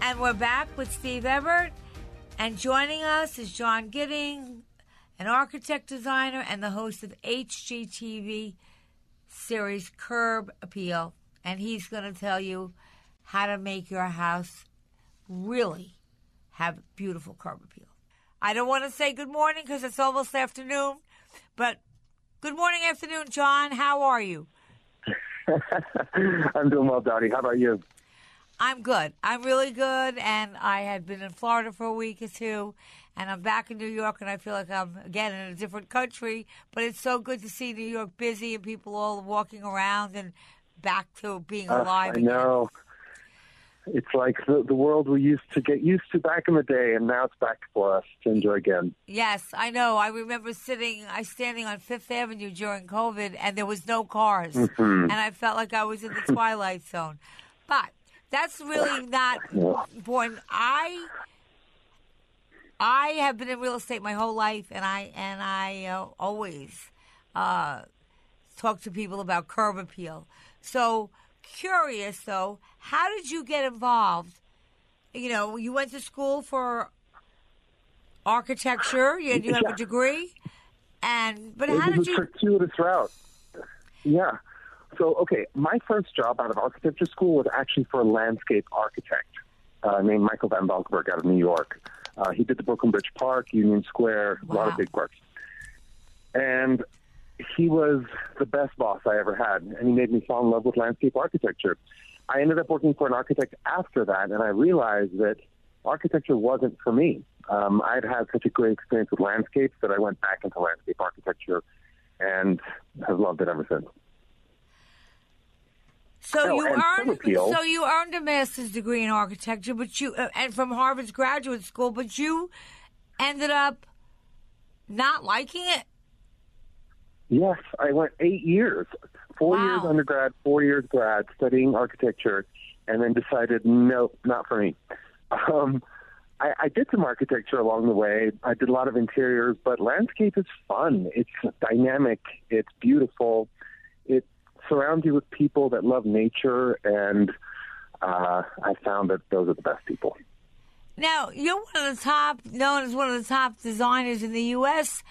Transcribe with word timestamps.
And 0.00 0.20
we're 0.20 0.32
back 0.32 0.68
with 0.76 0.92
Steve 0.92 1.24
Ebert. 1.24 1.72
And 2.38 2.58
joining 2.58 3.02
us 3.02 3.38
is 3.38 3.52
John 3.52 3.88
Gidding, 3.88 4.62
an 5.18 5.26
architect 5.26 5.88
designer 5.88 6.44
and 6.48 6.62
the 6.62 6.70
host 6.70 7.02
of 7.02 7.14
HGTV 7.22 8.54
series 9.28 9.90
Curb 9.96 10.52
Appeal. 10.62 11.14
And 11.44 11.60
he's 11.60 11.88
going 11.88 12.12
to 12.12 12.18
tell 12.18 12.40
you 12.40 12.72
how 13.22 13.46
to 13.46 13.58
make 13.58 13.90
your 13.90 14.06
house 14.06 14.64
really 15.28 15.98
have 16.52 16.78
beautiful 16.96 17.34
curb 17.38 17.60
appeal. 17.64 17.88
I 18.40 18.52
don't 18.54 18.68
want 18.68 18.84
to 18.84 18.90
say 18.90 19.12
good 19.12 19.30
morning 19.30 19.62
because 19.64 19.82
it's 19.82 19.98
almost 19.98 20.34
afternoon, 20.34 20.98
but 21.56 21.78
good 22.40 22.54
morning, 22.54 22.80
afternoon, 22.88 23.26
John. 23.30 23.72
How 23.72 24.02
are 24.02 24.20
you? 24.20 24.46
I'm 26.54 26.70
doing 26.70 26.88
well, 26.88 27.00
Dottie. 27.00 27.30
How 27.30 27.40
about 27.40 27.58
you? 27.58 27.80
I'm 28.60 28.82
good. 28.82 29.12
I'm 29.22 29.42
really 29.42 29.70
good, 29.72 30.16
and 30.18 30.56
I 30.60 30.82
had 30.82 31.06
been 31.06 31.22
in 31.22 31.30
Florida 31.32 31.72
for 31.72 31.86
a 31.86 31.92
week 31.92 32.22
or 32.22 32.28
two, 32.28 32.74
and 33.16 33.28
I'm 33.30 33.40
back 33.40 33.70
in 33.70 33.78
New 33.78 33.86
York, 33.86 34.20
and 34.20 34.30
I 34.30 34.36
feel 34.36 34.52
like 34.54 34.70
I'm 34.70 34.96
again 35.04 35.32
in 35.34 35.52
a 35.52 35.54
different 35.54 35.88
country. 35.88 36.46
But 36.72 36.84
it's 36.84 37.00
so 37.00 37.18
good 37.18 37.42
to 37.42 37.48
see 37.48 37.72
New 37.72 37.82
York 37.84 38.10
busy 38.16 38.54
and 38.54 38.62
people 38.62 38.94
all 38.94 39.20
walking 39.22 39.62
around 39.64 40.14
and 40.16 40.32
back 40.80 41.06
to 41.20 41.40
being 41.40 41.68
Uh, 41.70 41.82
alive. 41.82 42.14
I 42.16 42.20
know. 42.20 42.68
It's 43.86 44.14
like 44.14 44.36
the, 44.46 44.62
the 44.66 44.74
world 44.74 45.08
we 45.08 45.20
used 45.20 45.42
to 45.52 45.60
get 45.60 45.82
used 45.82 46.04
to 46.12 46.18
back 46.18 46.44
in 46.48 46.54
the 46.54 46.62
day, 46.62 46.94
and 46.94 47.06
now 47.06 47.24
it's 47.24 47.34
back 47.38 47.58
for 47.74 47.98
us 47.98 48.04
to 48.22 48.30
enjoy 48.30 48.54
again. 48.54 48.94
Yes, 49.06 49.44
I 49.52 49.70
know. 49.70 49.98
I 49.98 50.08
remember 50.08 50.54
sitting, 50.54 51.04
I 51.10 51.22
standing 51.22 51.66
on 51.66 51.80
Fifth 51.80 52.10
Avenue 52.10 52.50
during 52.50 52.86
COVID, 52.86 53.36
and 53.38 53.56
there 53.58 53.66
was 53.66 53.86
no 53.86 54.02
cars, 54.04 54.54
Mhm. 54.54 55.02
and 55.02 55.12
I 55.12 55.30
felt 55.32 55.56
like 55.56 55.74
I 55.74 55.84
was 55.84 56.02
in 56.02 56.14
the 56.14 56.22
twilight 56.32 56.82
zone. 56.82 57.18
But 57.66 57.90
that's 58.34 58.60
really 58.60 59.06
not 59.06 59.38
important. 59.94 60.40
I 60.50 61.06
I 62.80 63.08
have 63.20 63.36
been 63.36 63.48
in 63.48 63.60
real 63.60 63.76
estate 63.76 64.02
my 64.02 64.14
whole 64.14 64.34
life, 64.34 64.66
and 64.72 64.84
I 64.84 65.12
and 65.14 65.40
I 65.40 65.84
uh, 65.84 66.08
always 66.18 66.90
uh, 67.36 67.82
talk 68.56 68.80
to 68.82 68.90
people 68.90 69.20
about 69.20 69.46
curb 69.46 69.78
appeal. 69.78 70.26
So 70.60 71.10
curious, 71.42 72.18
though, 72.20 72.58
how 72.78 73.08
did 73.08 73.30
you 73.30 73.44
get 73.44 73.64
involved? 73.64 74.40
You 75.12 75.28
know, 75.28 75.56
you 75.56 75.72
went 75.72 75.92
to 75.92 76.00
school 76.00 76.42
for 76.42 76.90
architecture. 78.26 79.20
You, 79.20 79.34
you 79.34 79.54
have 79.54 79.62
a 79.68 79.76
degree, 79.76 80.34
and 81.04 81.56
but 81.56 81.68
how 81.68 81.90
did 81.90 82.04
you? 82.04 82.16
circuitous 82.16 82.76
route. 82.80 83.12
Yeah. 84.02 84.38
So, 84.98 85.14
okay, 85.14 85.46
my 85.54 85.78
first 85.86 86.14
job 86.14 86.40
out 86.40 86.50
of 86.50 86.58
architecture 86.58 87.06
school 87.06 87.36
was 87.36 87.46
actually 87.52 87.84
for 87.84 88.00
a 88.00 88.04
landscape 88.04 88.66
architect 88.72 89.28
uh, 89.82 90.00
named 90.02 90.22
Michael 90.22 90.48
Van 90.48 90.66
Valkenburgh 90.66 91.08
out 91.10 91.18
of 91.18 91.24
New 91.24 91.38
York. 91.38 91.80
Uh, 92.16 92.30
he 92.30 92.44
did 92.44 92.56
the 92.56 92.62
Brooklyn 92.62 92.92
Bridge 92.92 93.10
Park, 93.16 93.52
Union 93.52 93.82
Square, 93.84 94.40
a 94.48 94.52
lot 94.52 94.68
of 94.68 94.76
big 94.76 94.90
parks. 94.92 95.16
And 96.32 96.84
he 97.56 97.68
was 97.68 98.04
the 98.38 98.46
best 98.46 98.76
boss 98.76 99.00
I 99.06 99.18
ever 99.18 99.34
had, 99.34 99.62
and 99.62 99.88
he 99.88 99.92
made 99.92 100.12
me 100.12 100.20
fall 100.20 100.44
in 100.44 100.50
love 100.50 100.64
with 100.64 100.76
landscape 100.76 101.16
architecture. 101.16 101.76
I 102.28 102.40
ended 102.40 102.58
up 102.58 102.68
working 102.68 102.94
for 102.94 103.06
an 103.06 103.12
architect 103.12 103.54
after 103.66 104.04
that, 104.04 104.30
and 104.30 104.42
I 104.42 104.48
realized 104.48 105.18
that 105.18 105.36
architecture 105.84 106.36
wasn't 106.36 106.78
for 106.82 106.92
me. 106.92 107.22
Um, 107.48 107.82
I'd 107.84 108.04
had 108.04 108.26
such 108.32 108.44
a 108.46 108.48
great 108.48 108.72
experience 108.72 109.10
with 109.10 109.20
landscapes 109.20 109.74
that 109.82 109.90
I 109.90 109.98
went 109.98 110.20
back 110.20 110.40
into 110.44 110.58
landscape 110.58 110.96
architecture 111.00 111.62
and 112.20 112.60
have 113.06 113.18
loved 113.18 113.40
it 113.42 113.48
ever 113.48 113.66
since. 113.68 113.86
So 116.24 116.56
you 116.56 116.66
earned 116.66 117.20
so 117.24 117.62
you 117.62 117.84
earned 117.84 118.14
a 118.14 118.20
master's 118.20 118.70
degree 118.70 119.04
in 119.04 119.10
architecture, 119.10 119.74
but 119.74 120.00
you 120.00 120.14
uh, 120.14 120.28
and 120.34 120.54
from 120.54 120.70
Harvard's 120.70 121.12
graduate 121.12 121.62
school, 121.62 121.90
but 121.90 122.18
you 122.18 122.50
ended 123.20 123.50
up 123.50 123.86
not 124.88 125.22
liking 125.22 125.64
it. 125.66 125.84
Yes, 127.28 127.58
I 127.78 127.92
went 127.92 128.12
eight 128.20 128.42
years, 128.42 128.86
four 129.38 129.56
Wow. 129.56 129.64
years 129.64 129.80
undergrad, 129.84 130.32
four 130.44 130.62
years 130.62 130.84
grad, 130.88 131.26
studying 131.36 131.74
architecture, 131.74 132.46
and 132.86 133.02
then 133.02 133.12
decided, 133.12 133.64
no, 133.64 134.10
not 134.24 134.46
for 134.46 134.58
me. 134.58 134.76
Um, 135.30 135.82
I, 136.40 136.52
I 136.60 136.68
did 136.68 136.88
some 136.90 137.04
architecture 137.04 137.58
along 137.58 137.86
the 137.86 137.94
way. 137.94 138.30
I 138.42 138.54
did 138.54 138.68
a 138.68 138.72
lot 138.72 138.88
of 138.88 138.96
interiors, 138.96 139.56
but 139.64 139.80
landscape 139.80 140.36
is 140.36 140.46
fun. 140.68 141.10
It's 141.14 141.30
dynamic. 141.60 142.20
It's 142.50 142.68
beautiful. 142.80 143.48
It 144.06 144.26
surrounds 144.68 145.04
you 145.04 145.14
with 145.14 145.28
people 145.30 145.70
that 145.70 145.84
love 145.84 146.04
nature, 146.04 146.78
and 146.84 147.30
uh, 148.02 148.42
I 148.62 148.74
found 148.84 149.10
that 149.10 149.20
those 149.30 149.48
are 149.48 149.54
the 149.54 149.62
best 149.62 149.84
people. 149.86 150.16
Now 150.96 151.30
you're 151.34 151.56
one 151.56 151.86
of 151.86 151.96
the 151.96 152.02
top, 152.02 152.40
known 152.44 152.84
as 152.84 152.94
one 152.94 153.10
of 153.10 153.20
the 153.20 153.28
top 153.28 153.60
designers 153.62 154.22
in 154.22 154.32
the 154.32 154.42
U.S., 154.42 155.02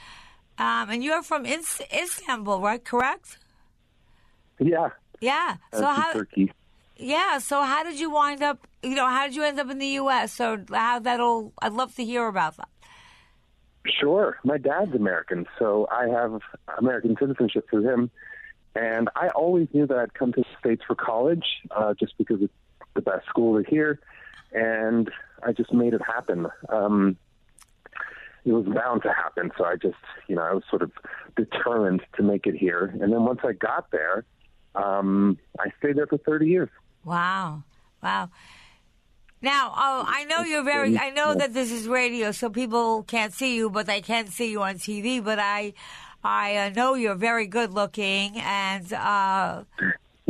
um, 0.58 0.90
and 0.90 1.03
you're 1.03 1.24
from 1.24 1.46
Is- 1.46 1.81
Istanbul, 1.94 2.62
right? 2.62 2.84
Correct? 2.84 3.38
Yeah. 4.59 4.90
Yeah. 5.19 5.58
So 5.74 5.86
how? 5.86 6.13
Turkey. 6.13 6.52
Yeah. 6.96 7.40
So 7.40 7.63
how 7.63 7.84
did 7.84 8.00
you 8.00 8.12
wind 8.12 8.44
up? 8.44 8.59
You 8.84 8.96
know, 8.96 9.08
how 9.08 9.25
did 9.25 9.36
you 9.36 9.44
end 9.44 9.59
up 9.59 9.69
in 9.69 9.80
the 9.80 9.88
U.S.? 9.88 10.31
So 10.34 10.63
how 10.72 11.00
that 11.00 11.19
all? 11.19 11.53
I'd 11.62 11.74
love 11.74 11.96
to 11.96 12.06
hear 12.06 12.28
about 12.28 12.58
that. 12.58 12.69
Sure. 14.00 14.38
My 14.46 14.58
dad's 14.58 14.94
American, 14.94 15.46
so 15.59 15.88
I 15.92 16.08
have 16.08 16.40
American 16.78 17.18
citizenship 17.19 17.68
through 17.69 17.90
him. 17.90 18.12
And 18.75 19.09
I 19.16 19.29
always 19.29 19.67
knew 19.73 19.85
that 19.88 19.97
I'd 19.97 20.13
come 20.13 20.34
to 20.34 20.41
the 20.41 20.47
States 20.59 20.81
for 20.88 20.95
college 20.95 21.45
uh, 21.72 21.94
just 21.94 22.17
because 22.17 22.41
it's 22.41 22.53
the 22.95 23.01
best 23.01 23.28
school 23.28 23.61
to 23.61 23.69
here. 23.69 24.00
And 24.51 25.09
I 25.44 25.51
just 25.51 25.73
made 25.73 25.94
it 25.94 26.01
happen. 26.01 26.47
Um, 26.69 27.17
it 28.45 28.51
was 28.51 28.66
bound 28.66 29.03
to 29.03 29.13
happen. 29.13 29.51
So 29.57 29.66
I 29.66 29.75
just, 29.75 29.95
you 30.28 30.35
know, 30.35 30.41
I 30.41 30.53
was 30.53 30.63
sort 30.69 30.81
of 30.81 30.91
determined 31.35 32.01
to 32.17 32.23
make 32.23 32.45
it 32.45 32.56
here. 32.56 32.94
And 33.00 33.13
then 33.13 33.23
once 33.25 33.39
I 33.44 33.53
got 33.53 33.91
there, 33.91 34.25
um, 34.75 35.38
I 35.59 35.69
stayed 35.79 35.97
there 35.97 36.07
for 36.07 36.17
30 36.17 36.47
years. 36.47 36.69
Wow. 37.06 37.63
Wow. 38.01 38.29
Now, 39.41 39.74
oh, 39.75 40.06
I 40.07 40.24
know 40.24 40.42
you're 40.42 40.63
very. 40.63 40.98
I 40.98 41.09
know 41.09 41.36
that 41.36 41.53
this 41.53 41.69
is 41.69 41.86
radio, 41.86 42.31
so 42.31 42.50
people 42.50 43.03
can't 43.03 43.33
see 43.33 43.57
you, 43.57 43.69
but 43.69 43.88
they 43.88 44.00
can 44.00 44.27
see 44.27 44.50
you 44.50 44.63
on 44.63 44.75
TV. 44.75 45.21
But 45.21 45.38
I, 45.38 45.74
I 46.24 46.56
uh, 46.58 46.70
know 46.70 46.94
you're 46.94 47.16
very 47.16 47.48
good 47.48 47.74
looking, 47.74 48.38
and 48.38 48.92
uh, 48.94 49.64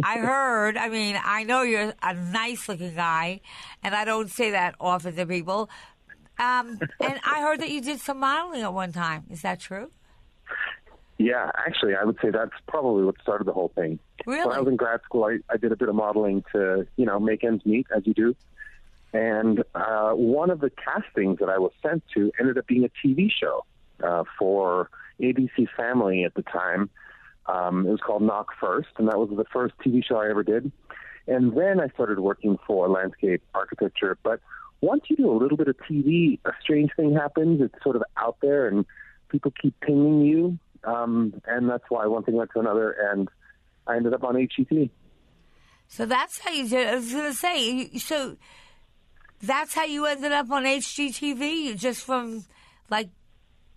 I 0.04 0.18
heard. 0.18 0.76
I 0.76 0.90
mean, 0.90 1.20
I 1.24 1.44
know 1.44 1.62
you're 1.62 1.94
a 2.02 2.14
nice 2.14 2.68
looking 2.68 2.96
guy, 2.96 3.42
and 3.84 3.94
I 3.94 4.04
don't 4.04 4.30
say 4.30 4.52
that 4.52 4.76
often 4.80 5.16
to 5.16 5.26
people. 5.26 5.70
Um, 6.40 6.80
and 7.00 7.20
I 7.24 7.42
heard 7.42 7.60
that 7.60 7.70
you 7.70 7.80
did 7.80 8.00
some 8.00 8.20
modeling 8.20 8.62
at 8.62 8.74
one 8.74 8.92
time. 8.92 9.26
Is 9.30 9.44
that 9.44 9.60
true? 9.60 9.92
Yeah, 11.20 11.52
actually, 11.56 11.96
I 11.96 12.04
would 12.04 12.18
say 12.22 12.32
that's 12.32 12.54
probably 12.68 13.04
what 13.04 13.16
started 13.22 13.46
the 13.46 13.54
whole 13.54 13.72
thing. 13.76 14.00
Really? 14.26 14.48
When 14.48 14.56
I 14.56 14.60
was 14.60 14.68
in 14.68 14.76
grad 14.76 15.02
school, 15.04 15.26
I, 15.26 15.38
I 15.50 15.58
did 15.58 15.72
a 15.72 15.76
bit 15.76 15.90
of 15.90 15.96
modeling 15.96 16.44
to, 16.54 16.88
you 16.96 17.06
know, 17.06 17.20
make 17.20 17.44
ends 17.44 17.64
meet, 17.66 17.86
as 17.96 18.06
you 18.08 18.16
do. 18.16 18.36
And 19.14 19.64
uh, 19.76 20.12
one 20.14 20.50
of 20.50 20.60
the 20.60 20.72
castings 20.72 21.38
that 21.38 21.50
I 21.50 21.60
was 21.60 21.72
sent 21.84 22.04
to 22.16 22.32
ended 22.40 22.58
up 22.58 22.66
being 22.66 22.84
a 22.84 23.08
TV 23.08 23.30
show 23.32 23.64
uh, 24.04 24.24
for 24.40 24.90
ABC 25.22 25.68
Family 25.76 26.24
at 26.24 26.34
the 26.34 26.44
time. 26.44 26.90
Um, 27.46 27.86
it 27.86 27.92
was 27.92 28.00
called 28.00 28.22
Knock 28.22 28.48
First, 28.60 28.90
and 28.98 29.08
that 29.08 29.18
was 29.18 29.30
the 29.30 29.46
first 29.52 29.74
TV 29.86 30.04
show 30.04 30.18
I 30.18 30.30
ever 30.30 30.44
did. 30.44 30.72
And 31.28 31.56
then 31.58 31.80
I 31.80 31.88
started 31.90 32.20
working 32.20 32.58
for 32.66 32.88
landscape 32.90 33.42
architecture. 33.54 34.18
But 34.24 34.40
once 34.82 35.04
you 35.10 35.16
do 35.16 35.32
a 35.32 35.38
little 35.38 35.58
bit 35.58 35.68
of 35.68 35.78
TV, 35.90 36.40
a 36.46 36.52
strange 36.62 36.92
thing 36.96 37.14
happens. 37.14 37.62
It's 37.62 37.82
sort 37.84 37.96
of 37.96 38.04
out 38.18 38.38
there, 38.42 38.68
and 38.68 38.86
people 39.30 39.52
keep 39.62 39.80
pinging 39.82 40.22
you. 40.22 40.60
Um, 40.84 41.42
and 41.46 41.70
that's 41.70 41.86
why 41.90 42.06
one 42.08 42.24
thing 42.24 42.36
led 42.36 42.50
to 42.54 42.60
another, 42.60 42.92
and 42.92 43.30
I 43.88 43.96
ended 43.96 44.14
up 44.14 44.24
on 44.24 44.36
HGTV. 44.36 44.90
So 45.88 46.06
that's 46.06 46.40
how 46.40 46.52
you 46.52 46.68
did. 46.68 46.88
I 46.88 46.96
was 46.96 47.12
going 47.12 47.32
to 47.32 47.38
say. 47.38 47.90
So 47.98 48.38
that's 49.42 49.74
how 49.76 49.86
you 49.86 50.06
ended 50.06 50.32
up 50.32 50.50
on 50.52 50.64
HGTV. 50.64 51.64
You 51.64 51.76
just 51.76 52.04
from 52.04 52.46
like 52.90 53.10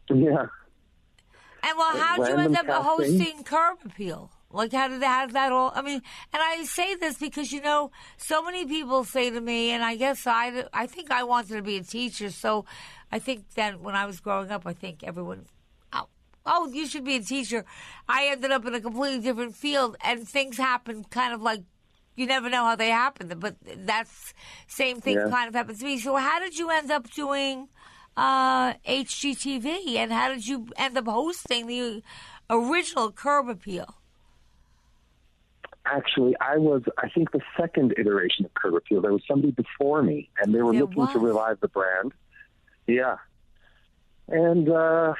yeah. 0.08 0.46
And 1.66 1.76
well, 1.76 1.96
how 1.96 2.16
did 2.16 2.28
you 2.28 2.38
end 2.38 2.56
up 2.56 2.68
Random 2.68 2.84
hosting 2.84 3.42
Curb 3.42 3.78
Appeal? 3.84 4.30
Like, 4.52 4.72
how 4.72 4.86
did 4.88 5.02
how 5.02 5.26
did 5.26 5.34
that 5.34 5.50
all? 5.50 5.72
I 5.74 5.82
mean, 5.82 6.00
and 6.32 6.42
I 6.42 6.62
say 6.64 6.94
this 6.94 7.18
because 7.18 7.50
you 7.50 7.60
know, 7.60 7.90
so 8.16 8.42
many 8.42 8.64
people 8.64 9.02
say 9.04 9.30
to 9.30 9.40
me, 9.40 9.70
and 9.70 9.82
I 9.84 9.96
guess 9.96 10.26
I, 10.26 10.64
I 10.72 10.86
think 10.86 11.10
I 11.10 11.24
wanted 11.24 11.54
to 11.56 11.62
be 11.62 11.76
a 11.76 11.82
teacher, 11.82 12.30
so 12.30 12.64
I 13.10 13.18
think 13.18 13.54
that 13.54 13.80
when 13.80 13.96
I 13.96 14.06
was 14.06 14.20
growing 14.20 14.50
up, 14.52 14.62
I 14.64 14.72
think 14.72 15.02
everyone, 15.02 15.46
oh, 15.92 16.06
oh, 16.46 16.68
you 16.72 16.86
should 16.86 17.04
be 17.04 17.16
a 17.16 17.22
teacher. 17.22 17.64
I 18.08 18.28
ended 18.28 18.52
up 18.52 18.64
in 18.64 18.74
a 18.74 18.80
completely 18.80 19.18
different 19.20 19.56
field, 19.56 19.96
and 20.04 20.26
things 20.28 20.56
happen 20.56 21.04
kind 21.10 21.34
of 21.34 21.42
like 21.42 21.62
you 22.14 22.26
never 22.26 22.48
know 22.48 22.64
how 22.64 22.76
they 22.76 22.90
happen, 22.90 23.32
but 23.40 23.56
that's 23.84 24.32
same 24.68 25.00
thing 25.00 25.16
Yeah. 25.16 25.28
kind 25.28 25.48
of 25.48 25.54
happened 25.54 25.80
to 25.80 25.84
me. 25.84 25.98
So, 25.98 26.14
how 26.16 26.38
did 26.38 26.56
you 26.56 26.70
end 26.70 26.90
up 26.92 27.10
doing? 27.10 27.68
Uh, 28.16 28.74
HGTV, 28.88 29.96
and 29.96 30.12
how 30.12 30.28
did 30.28 30.46
you 30.46 30.68
end 30.76 30.96
up 30.96 31.06
hosting 31.06 31.66
the 31.66 32.02
original 32.48 33.12
Curb 33.12 33.48
Appeal? 33.48 33.94
Actually, 35.84 36.34
I 36.40 36.56
was, 36.56 36.82
I 36.98 37.08
think, 37.08 37.30
the 37.30 37.42
second 37.56 37.94
iteration 37.96 38.44
of 38.44 38.54
Curb 38.54 38.74
Appeal. 38.74 39.00
There 39.00 39.12
was 39.12 39.22
somebody 39.28 39.52
before 39.52 40.02
me, 40.02 40.28
and 40.42 40.54
they 40.54 40.62
were 40.62 40.72
There 40.72 40.82
looking 40.82 41.06
to 41.08 41.18
revive 41.18 41.60
the 41.60 41.68
brand. 41.68 42.12
Yeah. 42.86 43.16
And 44.28 44.68
uh, 44.68 45.14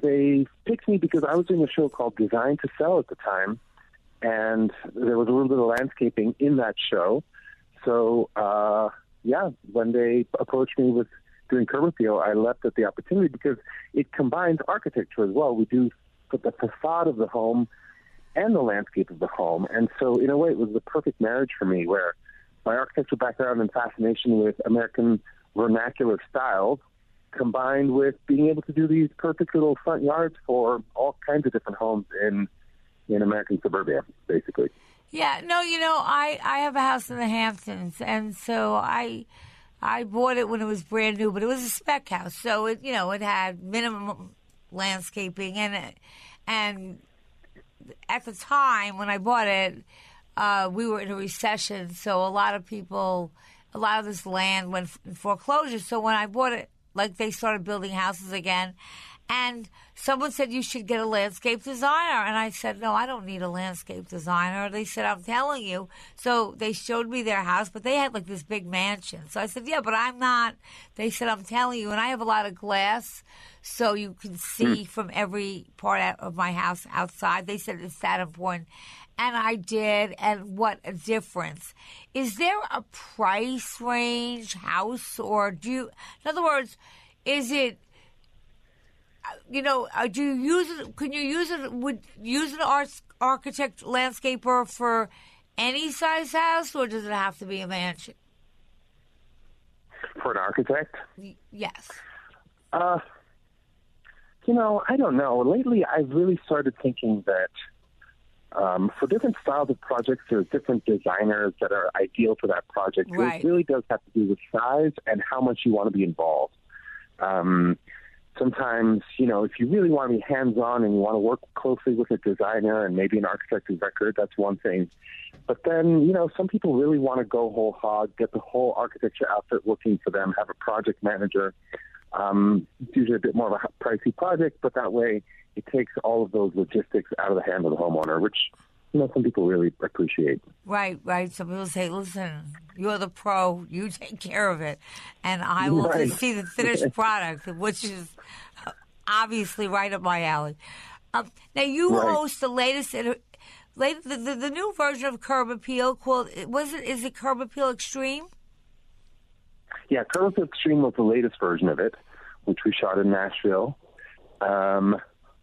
they 0.00 0.46
picked 0.64 0.86
me 0.86 0.98
because 0.98 1.24
I 1.24 1.34
was 1.34 1.46
doing 1.46 1.64
a 1.64 1.68
show 1.68 1.88
called 1.88 2.14
Design 2.16 2.58
to 2.58 2.68
Sell 2.78 3.00
at 3.00 3.08
the 3.08 3.16
time, 3.16 3.58
and 4.22 4.70
there 4.94 5.18
was 5.18 5.26
a 5.26 5.32
little 5.32 5.48
bit 5.48 5.58
of 5.58 5.66
landscaping 5.66 6.36
in 6.38 6.56
that 6.56 6.76
show. 6.90 7.24
So, 7.84 8.30
uh, 8.36 8.90
yeah, 9.24 9.50
when 9.72 9.90
they 9.92 10.26
approached 10.38 10.78
me 10.78 10.90
with 10.90 11.08
doing 11.50 11.66
Appeal, 11.72 12.22
I 12.24 12.32
leapt 12.32 12.64
at 12.64 12.74
the 12.74 12.84
opportunity 12.84 13.28
because 13.28 13.58
it 13.92 14.12
combines 14.12 14.58
architecture 14.66 15.24
as 15.24 15.30
well. 15.30 15.54
We 15.54 15.66
do 15.66 15.90
put 16.30 16.42
the 16.42 16.52
facade 16.52 17.08
of 17.08 17.16
the 17.16 17.26
home 17.26 17.68
and 18.36 18.54
the 18.54 18.62
landscape 18.62 19.10
of 19.10 19.18
the 19.18 19.26
home. 19.26 19.66
And 19.70 19.88
so, 20.00 20.16
in 20.16 20.30
a 20.30 20.36
way, 20.36 20.50
it 20.50 20.58
was 20.58 20.72
the 20.72 20.80
perfect 20.80 21.20
marriage 21.20 21.50
for 21.58 21.64
me 21.64 21.86
where 21.86 22.14
my 22.64 22.74
architectural 22.76 23.18
background 23.18 23.60
and 23.60 23.70
fascination 23.70 24.38
with 24.38 24.56
American 24.64 25.20
vernacular 25.54 26.18
styles 26.30 26.80
combined 27.30 27.92
with 27.92 28.14
being 28.26 28.48
able 28.48 28.62
to 28.62 28.72
do 28.72 28.86
these 28.86 29.10
perfect 29.18 29.54
little 29.54 29.76
front 29.84 30.02
yards 30.02 30.36
for 30.46 30.82
all 30.94 31.16
kinds 31.26 31.46
of 31.46 31.52
different 31.52 31.78
homes 31.78 32.06
in 32.22 32.48
in 33.08 33.20
American 33.20 33.60
suburbia, 33.60 34.00
basically. 34.26 34.70
Yeah, 35.10 35.42
no, 35.44 35.60
you 35.60 35.78
know, 35.78 35.96
I 35.98 36.38
I 36.42 36.58
have 36.58 36.74
a 36.74 36.80
house 36.80 37.10
in 37.10 37.16
the 37.16 37.28
Hamptons, 37.28 38.00
and 38.00 38.34
so 38.34 38.74
I 38.74 39.26
I 39.84 40.04
bought 40.04 40.38
it 40.38 40.48
when 40.48 40.62
it 40.62 40.64
was 40.64 40.82
brand 40.82 41.18
new, 41.18 41.30
but 41.30 41.42
it 41.42 41.46
was 41.46 41.62
a 41.62 41.68
spec 41.68 42.08
house, 42.08 42.34
so 42.34 42.66
it 42.66 42.80
you 42.82 42.92
know 42.92 43.10
it 43.10 43.20
had 43.20 43.62
minimum 43.62 44.34
landscaping 44.72 45.56
and 45.56 45.94
and 46.46 46.98
at 48.08 48.24
the 48.24 48.32
time 48.32 48.96
when 48.96 49.10
I 49.10 49.18
bought 49.18 49.46
it, 49.46 49.84
uh, 50.36 50.70
we 50.72 50.86
were 50.86 51.00
in 51.00 51.10
a 51.10 51.14
recession, 51.14 51.94
so 51.94 52.26
a 52.26 52.28
lot 52.28 52.54
of 52.54 52.64
people, 52.64 53.30
a 53.72 53.78
lot 53.78 54.00
of 54.00 54.06
this 54.06 54.26
land 54.26 54.72
went 54.72 54.88
in 55.04 55.14
foreclosure. 55.14 55.78
So 55.78 56.00
when 56.00 56.14
I 56.14 56.26
bought 56.26 56.52
it, 56.52 56.70
like 56.94 57.16
they 57.16 57.30
started 57.30 57.64
building 57.64 57.92
houses 57.92 58.32
again, 58.32 58.74
and 59.28 59.68
someone 59.94 60.30
said 60.30 60.52
you 60.52 60.62
should 60.62 60.86
get 60.86 61.00
a 61.00 61.06
landscape 61.06 61.62
designer, 61.62 62.26
and 62.26 62.36
I 62.36 62.50
said 62.50 62.80
no, 62.80 62.92
I 62.92 63.06
don't 63.06 63.24
need 63.24 63.42
a 63.42 63.48
landscape 63.48 64.08
designer. 64.08 64.68
They 64.68 64.84
said 64.84 65.06
I'm 65.06 65.22
telling 65.22 65.64
you. 65.64 65.88
So 66.16 66.54
they 66.56 66.72
showed 66.72 67.08
me 67.08 67.22
their 67.22 67.42
house, 67.42 67.70
but 67.70 67.84
they 67.84 67.96
had 67.96 68.12
like 68.12 68.26
this 68.26 68.42
big 68.42 68.66
mansion. 68.66 69.22
So 69.30 69.40
I 69.40 69.46
said 69.46 69.66
yeah, 69.66 69.80
but 69.80 69.94
I'm 69.94 70.18
not. 70.18 70.56
They 70.96 71.10
said 71.10 71.28
I'm 71.28 71.44
telling 71.44 71.80
you, 71.80 71.90
and 71.90 72.00
I 72.00 72.08
have 72.08 72.20
a 72.20 72.24
lot 72.24 72.46
of 72.46 72.54
glass, 72.54 73.22
so 73.62 73.94
you 73.94 74.14
can 74.20 74.36
see 74.36 74.84
hmm. 74.84 74.88
from 74.88 75.10
every 75.12 75.66
part 75.76 76.16
of 76.18 76.36
my 76.36 76.52
house 76.52 76.86
outside. 76.92 77.46
They 77.46 77.58
said 77.58 77.80
it's 77.80 77.98
that 78.00 78.20
important. 78.20 78.68
And 79.16 79.36
I 79.36 79.54
did, 79.54 80.14
and 80.18 80.58
what 80.58 80.80
a 80.84 80.92
difference. 80.92 81.72
Is 82.14 82.34
there 82.36 82.58
a 82.70 82.82
price 82.82 83.80
range 83.80 84.54
house, 84.54 85.20
or 85.20 85.52
do 85.52 85.70
you, 85.70 85.90
in 86.24 86.28
other 86.28 86.42
words, 86.42 86.76
is 87.24 87.52
it, 87.52 87.78
you 89.50 89.62
know, 89.62 89.88
uh, 89.94 90.06
do 90.06 90.22
you 90.22 90.32
use 90.32 90.80
it, 90.80 90.96
can 90.96 91.12
you 91.12 91.20
use 91.20 91.50
it, 91.50 91.72
would 91.72 92.00
use 92.20 92.52
an 92.52 92.60
art, 92.60 92.88
architect 93.20 93.82
landscaper 93.82 94.68
for 94.68 95.08
any 95.56 95.90
size 95.92 96.32
house, 96.32 96.74
or 96.74 96.86
does 96.86 97.04
it 97.04 97.12
have 97.12 97.38
to 97.38 97.46
be 97.46 97.60
a 97.60 97.66
mansion? 97.66 98.14
For 100.22 100.32
an 100.32 100.38
architect, 100.38 100.94
Yes. 101.50 101.90
Uh, 102.72 102.98
you 104.46 104.54
know, 104.54 104.82
I 104.88 104.96
don't 104.96 105.16
know. 105.16 105.40
Lately, 105.40 105.84
I've 105.84 106.10
really 106.10 106.38
started 106.44 106.74
thinking 106.82 107.24
that 107.26 107.50
um, 108.60 108.90
for 108.98 109.06
different 109.06 109.36
styles 109.42 109.70
of 109.70 109.80
projects, 109.80 110.24
there's 110.28 110.46
different 110.52 110.84
designers 110.84 111.54
that 111.60 111.72
are 111.72 111.90
ideal 111.96 112.36
for 112.40 112.46
that 112.48 112.66
project. 112.68 113.10
So 113.10 113.16
Right. 113.16 113.42
It 113.42 113.46
really 113.46 113.62
does 113.64 113.82
have 113.90 114.00
to 114.04 114.10
do 114.12 114.28
with 114.28 114.38
size 114.52 114.92
and 115.06 115.22
how 115.28 115.40
much 115.40 115.60
you 115.64 115.72
want 115.72 115.86
to 115.86 115.96
be 115.96 116.04
involved. 116.04 116.54
Um, 117.18 117.78
sometimes, 118.38 119.02
you 119.18 119.26
know, 119.26 119.44
if 119.44 119.52
you 119.58 119.66
really 119.66 119.90
want 119.90 120.10
to 120.10 120.16
be 120.16 120.24
hands-on 120.26 120.84
and 120.84 120.94
you 120.94 121.00
want 121.00 121.14
to 121.14 121.18
work 121.18 121.40
closely 121.54 121.94
with 121.94 122.10
a 122.10 122.16
designer 122.18 122.84
and 122.84 122.96
maybe 122.96 123.18
an 123.18 123.24
architect 123.24 123.70
of 123.70 123.80
record, 123.80 124.14
that's 124.16 124.36
one 124.36 124.56
thing. 124.56 124.90
But 125.46 125.58
then, 125.64 126.02
you 126.02 126.12
know, 126.12 126.30
some 126.36 126.48
people 126.48 126.74
really 126.74 126.98
want 126.98 127.20
to 127.20 127.24
go 127.24 127.50
whole 127.50 127.72
hog, 127.72 128.10
get 128.16 128.32
the 128.32 128.38
whole 128.38 128.74
architecture 128.76 129.30
outfit 129.30 129.66
working 129.66 129.98
for 130.02 130.10
them, 130.10 130.34
have 130.38 130.48
a 130.48 130.54
project 130.54 131.02
manager. 131.02 131.54
Um, 132.12 132.66
it's 132.80 132.96
usually 132.96 133.16
a 133.16 133.20
bit 133.20 133.34
more 133.34 133.54
of 133.54 133.60
a 133.62 133.84
pricey 133.84 134.14
project, 134.16 134.58
but 134.62 134.74
that 134.74 134.92
way 134.92 135.22
it 135.56 135.64
takes 135.66 135.92
all 136.02 136.22
of 136.22 136.32
those 136.32 136.52
logistics 136.54 137.10
out 137.18 137.30
of 137.30 137.36
the 137.36 137.42
hand 137.42 137.64
of 137.64 137.70
the 137.70 137.76
homeowner, 137.76 138.20
which, 138.20 138.50
you 138.94 139.00
know, 139.00 139.10
some 139.12 139.24
people 139.24 139.46
really 139.46 139.72
appreciate. 139.82 140.40
Right, 140.64 140.98
right. 141.04 141.30
Some 141.32 141.48
people 141.48 141.66
say, 141.66 141.88
listen, 141.88 142.30
you're 142.76 142.96
the 142.96 143.08
pro, 143.08 143.66
you 143.68 143.90
take 143.90 144.20
care 144.20 144.48
of 144.48 144.60
it. 144.60 144.78
And 145.24 145.42
I 145.42 145.68
will 145.72 145.82
Right. 145.88 146.06
just 146.06 146.20
see 146.20 146.32
the 146.32 146.44
finished 146.46 146.90
product, 146.94 147.46
which 147.48 147.82
is 147.82 148.08
obviously 149.06 149.66
right 149.68 149.92
up 149.92 150.00
my 150.00 150.22
alley. 150.22 150.56
Um, 151.12 151.30
now, 151.56 151.62
you 151.62 151.90
Right. 151.92 152.08
host 152.08 152.40
the 152.40 152.48
latest, 152.48 152.94
late, 152.94 154.02
the, 154.04 154.16
the, 154.16 154.34
the 154.36 154.50
new 154.50 154.72
version 154.76 155.06
of 155.06 155.20
Curb 155.20 155.50
Appeal 155.50 155.96
called, 155.96 156.28
was 156.46 156.72
it, 156.72 156.84
is 156.84 157.02
it 157.04 157.16
Curb 157.16 157.40
Appeal 157.40 157.70
Extreme? 157.70 158.26
Yeah, 159.88 160.04
Curb 160.04 160.38
Extreme 160.38 160.82
was 160.82 160.94
the 160.96 161.02
latest 161.02 161.34
version 161.40 161.68
of 161.68 161.80
it, 161.80 161.94
which 162.44 162.58
we 162.64 162.72
shot 162.72 162.98
in 162.98 163.10
Nashville. 163.10 163.76
Um, 164.40 164.96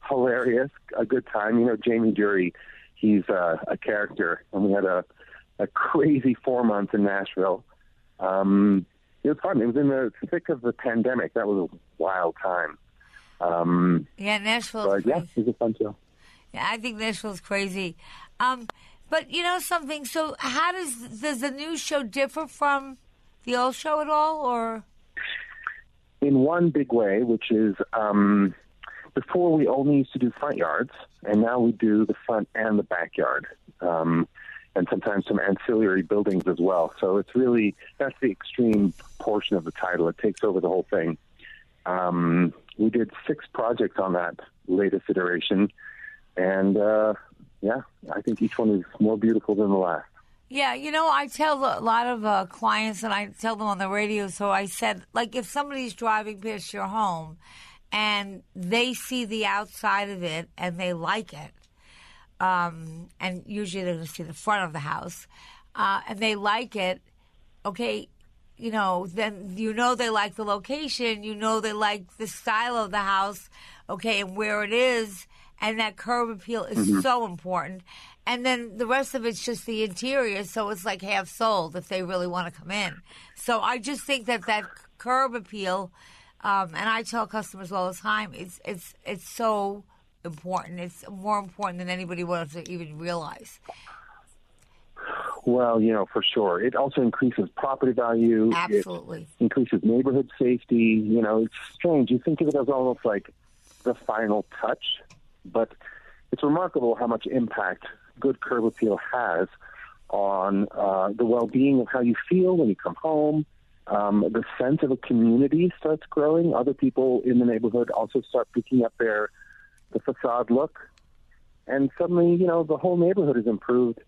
hilarious, 0.09 0.71
a 0.97 1.05
good 1.05 1.25
time. 1.31 1.59
You 1.59 1.65
know, 1.67 1.77
Jamie 1.77 2.11
Durie, 2.11 2.53
he's 3.01 3.27
uh, 3.27 3.57
a 3.67 3.75
character, 3.75 4.43
and 4.53 4.63
we 4.63 4.71
had 4.71 4.85
a, 4.85 5.03
a 5.59 5.67
crazy 5.67 6.35
four 6.45 6.63
months 6.63 6.93
in 6.93 7.03
Nashville. 7.03 7.65
Um, 8.19 8.85
it 9.23 9.29
was 9.29 9.37
fun. 9.41 9.61
It 9.61 9.65
was 9.65 9.75
in 9.75 9.89
the 9.89 10.13
thick 10.29 10.49
of 10.49 10.61
the 10.61 10.71
pandemic. 10.71 11.33
That 11.33 11.47
was 11.47 11.69
a 11.69 11.77
wild 11.97 12.35
time. 12.41 12.77
Um, 13.41 14.07
Yeah, 14.17 14.37
Nashville's 14.37 15.03
but 15.03 15.05
yeah, 15.05 15.23
it 15.35 15.45
was 15.45 15.47
a 15.47 15.53
fun 15.53 15.75
show. 15.77 15.95
Yeah, 16.53 16.67
I 16.69 16.77
think 16.77 16.99
Nashville's 16.99 17.41
crazy. 17.41 17.97
Um, 18.39 18.67
but 19.09 19.31
you 19.31 19.41
know 19.41 19.59
something? 19.59 20.05
So, 20.05 20.35
how 20.37 20.71
does 20.71 20.95
does 21.19 21.41
the 21.41 21.51
new 21.51 21.75
show 21.75 22.03
differ 22.03 22.47
from 22.47 22.97
the 23.43 23.55
old 23.55 23.75
show 23.75 23.99
at 23.99 24.09
all, 24.09 24.45
or? 24.45 24.83
in 26.21 26.39
one 26.39 26.69
big 26.69 26.93
way, 26.93 27.23
which 27.23 27.51
is 27.51 27.75
um, 27.93 28.53
before 29.13 29.57
we 29.57 29.67
only 29.67 29.97
used 29.97 30.13
to 30.13 30.19
do 30.19 30.31
front 30.31 30.57
yards, 30.57 30.91
and 31.23 31.41
now 31.41 31.59
we 31.59 31.71
do 31.71 32.05
the 32.05 32.15
front 32.25 32.47
and 32.55 32.79
the 32.79 32.83
backyard, 32.83 33.47
um, 33.81 34.27
and 34.75 34.87
sometimes 34.89 35.25
some 35.27 35.39
ancillary 35.39 36.01
buildings 36.01 36.47
as 36.47 36.57
well. 36.59 36.93
So 36.99 37.17
it's 37.17 37.35
really 37.35 37.75
that's 37.97 38.15
the 38.21 38.31
extreme 38.31 38.93
portion 39.19 39.57
of 39.57 39.63
the 39.63 39.71
title. 39.71 40.07
It 40.07 40.17
takes 40.17 40.43
over 40.43 40.59
the 40.61 40.69
whole 40.69 40.87
thing. 40.89 41.17
Um, 41.85 42.53
we 42.77 42.89
did 42.89 43.11
six 43.27 43.45
projects 43.53 43.99
on 43.99 44.13
that 44.13 44.39
latest 44.67 45.05
iteration, 45.09 45.71
and 46.37 46.77
uh, 46.77 47.13
yeah, 47.61 47.81
I 48.13 48.21
think 48.21 48.41
each 48.41 48.57
one 48.57 48.69
is 48.69 48.83
more 48.99 49.17
beautiful 49.17 49.55
than 49.55 49.69
the 49.69 49.77
last. 49.77 50.05
Yeah, 50.49 50.73
you 50.73 50.91
know, 50.91 51.09
I 51.09 51.27
tell 51.27 51.63
a 51.63 51.79
lot 51.79 52.07
of 52.07 52.25
uh, 52.25 52.45
clients, 52.47 53.03
and 53.03 53.13
I 53.13 53.27
tell 53.39 53.55
them 53.55 53.67
on 53.67 53.77
the 53.77 53.87
radio. 53.87 54.27
So 54.27 54.51
I 54.51 54.65
said, 54.65 55.03
like, 55.13 55.33
if 55.33 55.45
somebody's 55.45 55.93
driving 55.93 56.41
past 56.41 56.73
your 56.73 56.87
home, 56.87 57.37
and 57.91 58.43
they 58.55 58.93
see 58.93 59.25
the 59.25 59.45
outside 59.45 60.09
of 60.09 60.23
it 60.23 60.49
and 60.57 60.77
they 60.77 60.93
like 60.93 61.33
it, 61.33 61.51
um, 62.39 63.09
and 63.19 63.43
usually 63.45 63.83
they're 63.83 63.95
going 63.95 64.05
to 64.05 64.11
see 64.11 64.23
the 64.23 64.33
front 64.33 64.63
of 64.65 64.73
the 64.73 64.79
house. 64.79 65.27
uh, 65.75 66.01
and 66.07 66.19
they 66.19 66.35
like 66.35 66.75
it, 66.75 67.01
okay, 67.65 68.07
you 68.57 68.71
know, 68.71 69.07
then 69.07 69.53
you 69.57 69.73
know 69.73 69.95
they 69.95 70.09
like 70.09 70.35
the 70.35 70.43
location, 70.43 71.23
you 71.23 71.33
know 71.35 71.59
they 71.61 71.73
like 71.73 72.17
the 72.17 72.27
style 72.27 72.75
of 72.77 72.91
the 72.91 72.97
house, 72.99 73.49
okay, 73.89 74.21
and 74.21 74.35
where 74.35 74.63
it 74.63 74.73
is, 74.73 75.27
and 75.61 75.79
that 75.79 75.95
curb 75.95 76.29
appeal 76.29 76.65
is 76.65 76.77
Mm-hmm. 76.77 77.01
so 77.01 77.25
important. 77.25 77.81
And 78.27 78.45
then 78.45 78.77
the 78.77 78.85
rest 78.85 79.15
of 79.15 79.25
it's 79.25 79.43
just 79.43 79.65
the 79.65 79.83
interior, 79.83 80.43
so 80.43 80.69
it's 80.69 80.85
like 80.85 81.01
half 81.01 81.27
sold 81.27 81.75
if 81.75 81.87
they 81.87 82.03
really 82.03 82.27
want 82.27 82.53
to 82.53 82.59
come 82.59 82.69
in. 82.71 83.01
So 83.35 83.61
I 83.61 83.77
just 83.79 84.01
think 84.03 84.27
that 84.27 84.45
that 84.45 84.65
curb 84.99 85.33
appeal, 85.33 85.91
um, 86.43 86.71
and 86.75 86.89
I 86.89 87.03
tell 87.03 87.27
customers 87.27 87.71
all 87.71 87.91
the 87.91 87.97
time, 87.97 88.31
it's 88.33 88.59
it's 88.65 88.93
it's 89.05 89.27
so 89.27 89.83
important. 90.25 90.79
It's 90.79 91.03
more 91.09 91.39
important 91.39 91.79
than 91.79 91.89
anybody 91.89 92.23
wants 92.23 92.53
to 92.53 92.69
even 92.71 92.97
realize. 92.97 93.59
Well, 95.45 95.81
you 95.81 95.91
know, 95.91 96.05
for 96.05 96.23
sure. 96.23 96.61
It 96.61 96.75
also 96.75 97.01
increases 97.01 97.49
property 97.55 97.93
value. 97.93 98.51
Absolutely. 98.53 99.27
increases 99.39 99.81
neighborhood 99.83 100.29
safety. 100.39 101.01
You 101.03 101.21
know, 101.21 101.45
it's 101.45 101.53
strange. 101.73 102.11
You 102.11 102.19
think 102.19 102.41
of 102.41 102.49
it 102.49 102.55
as 102.55 102.69
almost 102.69 103.03
like 103.03 103.29
the 103.83 103.95
final 103.95 104.45
touch, 104.59 104.83
but 105.45 105.71
it's 106.31 106.43
remarkable 106.43 106.95
how 106.95 107.07
much 107.07 107.25
impact 107.25 107.85
good 108.19 108.39
curb 108.39 108.65
appeal 108.65 108.99
has 109.11 109.47
on 110.09 110.67
uh, 110.71 111.09
the 111.15 111.25
well-being 111.25 111.79
of 111.79 111.87
how 111.91 112.01
you 112.01 112.15
feel 112.29 112.55
when 112.57 112.67
you 112.69 112.75
come 112.75 112.95
home. 112.95 113.45
Um, 113.87 114.25
the 114.31 114.43
sense 114.59 114.79
of 114.83 114.91
a 114.91 114.97
community 114.97 115.71
starts 115.79 116.03
growing. 116.09 116.53
Other 116.53 116.73
people 116.73 117.21
in 117.25 117.39
the 117.39 117.45
neighborhood 117.45 117.89
also 117.89 118.21
start 118.21 118.47
picking 118.53 118.85
up 118.85 118.93
their 118.99 119.29
the 119.91 119.99
facade 119.99 120.49
look, 120.49 120.79
and 121.67 121.89
suddenly, 121.97 122.35
you 122.35 122.47
know, 122.47 122.63
the 122.63 122.77
whole 122.77 122.97
neighborhood 122.97 123.37
is 123.37 123.47
improved. 123.47 123.99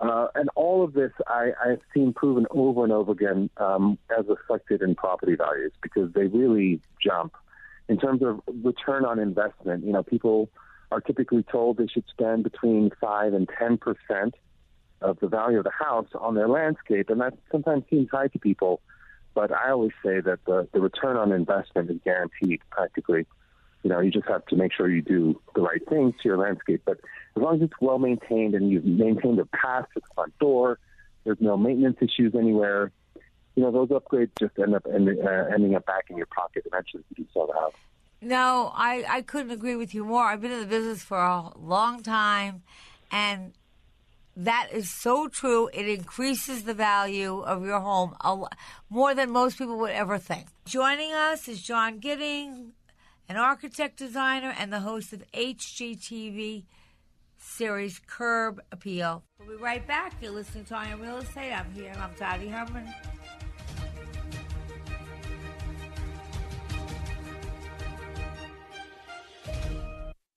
Uh, 0.00 0.28
and 0.34 0.48
all 0.56 0.82
of 0.82 0.94
this 0.94 1.12
I, 1.26 1.50
I've 1.62 1.82
seen 1.92 2.14
proven 2.14 2.46
over 2.50 2.84
and 2.84 2.92
over 2.92 3.12
again 3.12 3.50
um, 3.58 3.98
as 4.18 4.24
reflected 4.26 4.80
in 4.80 4.94
property 4.94 5.36
values 5.36 5.72
because 5.82 6.10
they 6.14 6.26
really 6.26 6.80
jump. 7.02 7.34
In 7.88 7.98
terms 7.98 8.22
of 8.22 8.40
return 8.64 9.04
on 9.04 9.18
investment, 9.18 9.84
you 9.84 9.92
know, 9.92 10.02
people 10.02 10.48
are 10.90 11.00
typically 11.00 11.42
told 11.42 11.76
they 11.76 11.86
should 11.86 12.04
spend 12.10 12.44
between 12.44 12.90
5 13.00 13.34
and 13.34 13.48
10 13.58 13.78
percent 13.78 14.34
of 15.02 15.18
the 15.20 15.28
value 15.28 15.58
of 15.58 15.64
the 15.64 15.70
house 15.70 16.08
on 16.14 16.34
their 16.34 16.48
landscape, 16.48 17.10
and 17.10 17.20
that 17.20 17.34
sometimes 17.50 17.84
seems 17.90 18.08
high 18.10 18.28
to 18.28 18.38
people. 18.38 18.80
But 19.34 19.52
I 19.52 19.70
always 19.70 19.92
say 20.04 20.20
that 20.20 20.44
the, 20.46 20.68
the 20.72 20.80
return 20.80 21.16
on 21.16 21.32
investment 21.32 21.90
is 21.90 21.98
guaranteed 22.04 22.60
practically. 22.70 23.26
You 23.82 23.90
know, 23.90 24.00
you 24.00 24.10
just 24.10 24.28
have 24.28 24.44
to 24.46 24.56
make 24.56 24.72
sure 24.72 24.88
you 24.88 25.02
do 25.02 25.40
the 25.54 25.62
right 25.62 25.80
things 25.88 26.14
to 26.22 26.28
your 26.28 26.36
landscape. 26.36 26.82
But 26.84 26.98
as 27.36 27.42
long 27.42 27.56
as 27.56 27.62
it's 27.62 27.80
well 27.80 27.98
maintained 27.98 28.54
and 28.54 28.70
you've 28.70 28.84
maintained 28.84 29.38
a 29.38 29.46
path 29.46 29.86
to 29.94 30.00
the 30.00 30.14
front 30.14 30.38
door, 30.38 30.78
there's 31.24 31.40
no 31.40 31.56
maintenance 31.56 31.96
issues 32.00 32.34
anywhere. 32.34 32.92
You 33.56 33.62
know, 33.62 33.70
those 33.70 33.88
upgrades 33.88 34.30
just 34.38 34.58
end 34.58 34.74
up 34.74 34.86
end, 34.92 35.08
uh, 35.08 35.30
ending 35.52 35.74
up 35.74 35.86
back 35.86 36.06
in 36.10 36.16
your 36.16 36.26
pocket 36.26 36.64
eventually 36.66 37.04
if 37.10 37.18
you 37.18 37.26
sell 37.32 37.46
the 37.46 37.54
house. 37.54 37.74
No, 38.22 38.70
I, 38.74 39.04
I 39.08 39.22
couldn't 39.22 39.50
agree 39.50 39.76
with 39.76 39.94
you 39.94 40.04
more. 40.04 40.24
I've 40.24 40.42
been 40.42 40.52
in 40.52 40.60
the 40.60 40.66
business 40.66 41.02
for 41.02 41.18
a 41.18 41.58
long 41.58 42.02
time, 42.02 42.62
and 43.10 43.52
that 44.36 44.68
is 44.72 44.90
so 44.90 45.28
true. 45.28 45.68
It 45.72 45.88
increases 45.88 46.64
the 46.64 46.74
value 46.74 47.40
of 47.40 47.64
your 47.64 47.80
home 47.80 48.14
a 48.20 48.34
lot, 48.34 48.56
more 48.88 49.14
than 49.14 49.30
most 49.30 49.58
people 49.58 49.78
would 49.78 49.90
ever 49.90 50.18
think. 50.18 50.46
Joining 50.64 51.12
us 51.12 51.48
is 51.48 51.62
John 51.62 51.98
Gidding, 51.98 52.72
an 53.28 53.36
architect 53.36 53.96
designer 53.98 54.54
and 54.58 54.72
the 54.72 54.80
host 54.80 55.12
of 55.12 55.24
HGTV 55.32 56.64
series 57.38 58.00
Curb 58.06 58.60
Appeal. 58.70 59.24
We'll 59.38 59.56
be 59.56 59.62
right 59.62 59.86
back. 59.86 60.14
You're 60.20 60.32
listening 60.32 60.64
to 60.66 60.76
Eye 60.76 60.92
on 60.92 61.00
Real 61.00 61.18
Estate. 61.18 61.52
I'm 61.52 61.72
here. 61.72 61.92
I'm 61.98 62.10
Dottie 62.18 62.48
Herman. 62.48 62.92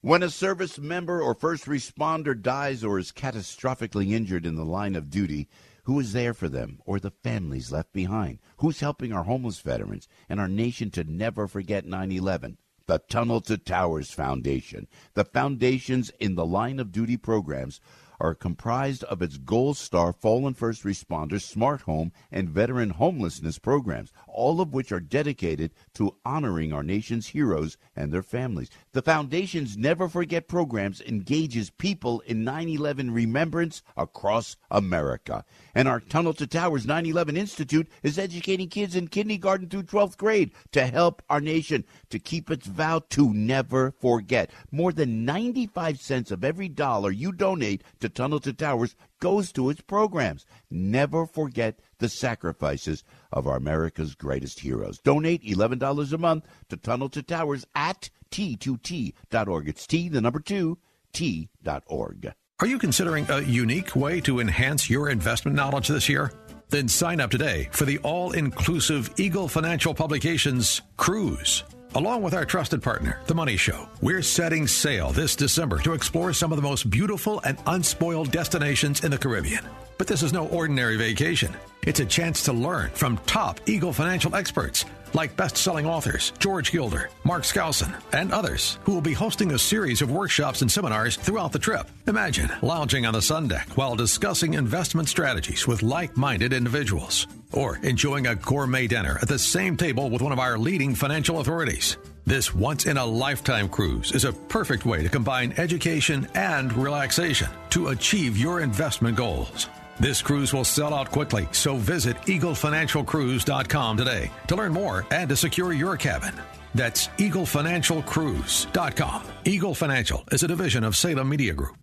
When 0.04 0.22
a 0.22 0.30
service 0.30 0.78
member 0.78 1.22
or 1.22 1.34
first 1.34 1.64
responder 1.64 2.36
dies 2.36 2.84
or 2.84 3.00
is 3.00 3.14
catastrophically 3.14 4.12
injured 4.12 4.46
in 4.46 4.58
the 4.58 4.66
line 4.66 4.98
of 4.98 5.10
duty, 5.10 5.48
who 5.86 5.98
is 5.98 6.12
there 6.12 6.34
for 6.34 6.50
them 6.50 6.82
or 6.86 7.00
the 7.00 7.14
families 7.24 7.72
left 7.72 7.94
behind? 7.94 8.40
Who's 8.58 8.82
helping 8.82 9.14
our 9.14 9.24
homeless 9.24 9.62
veterans 9.62 10.10
and 10.28 10.42
our 10.42 10.50
nation 10.50 10.92
to 10.92 11.06
never 11.06 11.48
forget 11.48 11.86
9 11.86 12.12
11? 12.12 12.58
The 12.86 13.00
Tunnel 13.00 13.40
to 13.44 13.58
Towers 13.58 14.12
Foundation. 14.12 14.90
The 15.14 15.24
foundations 15.24 16.12
in 16.20 16.36
the 16.36 16.46
line 16.46 16.82
of 16.82 16.92
duty 16.92 17.16
programs 17.16 17.80
are 18.24 18.34
comprised 18.34 19.04
of 19.04 19.22
its 19.22 19.38
Gold 19.38 19.76
Star 19.76 20.14
Fallen 20.14 20.54
First 20.54 20.84
Responders 20.84 21.42
Smart 21.42 21.82
Home 21.82 22.14
and 22.32 22.50
Veteran 22.50 22.92
Homelessness 22.92 23.60
programs, 23.60 24.14
all 24.28 24.62
of 24.62 24.74
which 24.74 24.94
are 24.94 25.02
dedicated 25.02 25.72
to 25.96 26.16
honoring 26.26 26.72
our 26.72 26.84
nation's 26.84 27.28
heroes 27.28 27.78
and 27.98 28.12
their 28.12 28.24
families. 28.24 28.70
The 28.94 29.02
Foundation's 29.02 29.78
Never 29.78 30.08
Forget 30.08 30.48
programs 30.48 31.02
engages 31.02 31.70
people 31.70 32.22
in 32.22 32.46
9/11 32.46 33.12
remembrance 33.12 33.84
across 33.98 34.56
America. 34.72 35.44
And 35.76 35.90
our 35.90 36.00
Tunnel 36.00 36.34
to 36.36 36.48
Towers 36.48 36.86
9/11 36.86 37.36
Institute 37.36 37.90
is 38.04 38.18
educating 38.18 38.70
kids 38.70 38.96
in 38.96 39.10
kindergarten 39.10 39.68
through 39.68 39.84
12th 39.84 40.18
grade 40.18 40.52
to 40.72 40.88
help 40.88 41.22
our 41.30 41.42
nation 41.42 41.84
to 42.10 42.20
keep 42.20 42.50
its 42.50 42.68
vow 42.68 43.00
to 43.10 43.34
never 43.34 43.92
forget. 44.00 44.50
More 44.72 44.94
than 44.94 45.26
95 45.26 46.00
cents 46.00 46.32
of 46.32 46.46
every 46.46 46.70
dollar 46.70 47.12
you 47.12 47.34
donate 47.34 47.84
to 48.00 48.13
Tunnel 48.14 48.40
to 48.42 48.54
Towers 48.54 48.96
goes 49.20 49.52
to 49.54 49.70
its 49.70 49.82
programs. 49.82 50.46
Never 50.70 51.26
forget 51.26 51.80
the 52.00 52.10
sacrifices 52.10 53.04
of 53.32 53.48
our 53.48 53.58
America's 53.58 54.16
greatest 54.16 54.60
heroes. 54.60 55.00
Donate 55.00 55.44
$11 55.44 56.14
a 56.14 56.18
month 56.18 56.46
to 56.70 56.78
Tunnel 56.78 57.10
to 57.10 57.24
Towers 57.24 57.66
at 57.76 58.10
T2T.org. 58.32 59.68
It's 59.68 59.88
T, 59.88 60.10
the 60.10 60.22
number 60.22 60.40
two, 60.40 60.78
T.org. 61.14 62.34
Are 62.60 62.68
you 62.68 62.80
considering 62.80 63.26
a 63.30 63.42
unique 63.42 63.96
way 63.96 64.22
to 64.22 64.40
enhance 64.40 64.90
your 64.90 65.10
investment 65.10 65.56
knowledge 65.56 65.88
this 65.88 66.08
year? 66.08 66.32
Then 66.70 66.88
sign 66.88 67.20
up 67.20 67.30
today 67.30 67.70
for 67.72 67.86
the 67.86 68.00
all 68.00 68.32
inclusive 68.32 69.14
Eagle 69.18 69.48
Financial 69.48 69.94
Publications 69.94 70.82
Cruise. 70.98 71.64
Along 71.96 72.24
with 72.24 72.34
our 72.34 72.44
trusted 72.44 72.82
partner, 72.82 73.20
The 73.28 73.36
Money 73.36 73.56
Show, 73.56 73.88
we're 74.02 74.24
setting 74.24 74.66
sail 74.66 75.12
this 75.12 75.36
December 75.36 75.78
to 75.82 75.94
explore 75.94 76.34
some 76.34 76.52
of 76.52 76.56
the 76.56 76.68
most 76.68 76.90
beautiful 76.90 77.40
and 77.44 77.56
unspoiled 77.68 78.32
destinations 78.32 79.04
in 79.04 79.12
the 79.12 79.18
Caribbean. 79.18 79.64
But 80.00 80.08
this 80.08 80.24
is 80.24 80.34
no 80.34 80.48
ordinary 80.48 80.98
vacation. 80.98 81.56
It's 81.86 82.00
a 82.00 82.06
chance 82.06 82.42
to 82.46 82.54
learn 82.54 82.90
from 82.96 83.18
top 83.28 83.60
Eagle 83.68 83.94
financial 83.94 84.36
experts 84.36 84.86
like 85.14 85.36
best-selling 85.36 85.86
authors 85.86 86.32
George 86.40 86.72
Gilder, 86.72 87.10
Mark 87.24 87.44
Skousen, 87.44 87.94
and 88.14 88.32
others 88.32 88.80
who 88.84 88.94
will 88.94 89.02
be 89.02 89.14
hosting 89.14 89.52
a 89.52 89.60
series 89.60 90.02
of 90.02 90.12
workshops 90.12 90.62
and 90.62 90.72
seminars 90.72 91.16
throughout 91.16 91.52
the 91.52 91.60
trip. 91.60 91.90
Imagine 92.08 92.52
lounging 92.62 93.06
on 93.06 93.14
the 93.14 93.22
sun 93.22 93.48
deck 93.48 93.68
while 93.76 93.96
discussing 93.96 94.54
investment 94.54 95.10
strategies 95.10 95.68
with 95.68 95.84
like-minded 95.84 96.54
individuals, 96.54 97.28
or 97.52 97.78
enjoying 97.84 98.28
a 98.28 98.36
gourmet 98.36 98.88
dinner 98.88 99.18
at 99.22 99.28
the 99.28 99.40
same 99.40 99.78
table 99.78 100.10
with 100.10 100.22
one 100.22 100.32
of 100.32 100.40
our 100.40 100.58
leading 100.58 100.96
financial 100.96 101.40
authorities. 101.40 101.98
This 102.26 102.56
once 102.56 102.86
in 102.86 102.96
a 102.96 103.06
lifetime 103.06 103.68
cruise 103.68 104.14
is 104.14 104.24
a 104.24 104.32
perfect 104.32 104.86
way 104.86 105.04
to 105.04 105.10
combine 105.10 105.54
education 105.58 106.28
and 106.36 106.72
relaxation 106.72 107.50
to 107.72 107.90
achieve 107.90 108.38
your 108.38 108.62
investment 108.62 109.18
goals. 109.18 109.68
This 110.00 110.22
cruise 110.22 110.54
will 110.54 110.64
sell 110.64 110.94
out 110.94 111.10
quickly, 111.12 111.48
so 111.52 111.76
visit 111.78 112.16
eaglefinancialcruise.com 112.18 113.98
today 113.98 114.30
to 114.48 114.56
learn 114.56 114.72
more 114.74 115.06
and 115.12 115.28
to 115.30 115.36
secure 115.36 115.74
your 115.74 115.98
cabin. 115.98 116.34
That's 116.76 117.08
eaglefinancialcruise.com. 117.10 119.24
Eagle 119.46 119.76
Financial 119.76 120.24
is 120.32 120.42
a 120.44 120.48
division 120.48 120.84
of 120.84 120.96
Salem 120.96 121.30
Media 121.30 121.54
Group. 121.54 121.83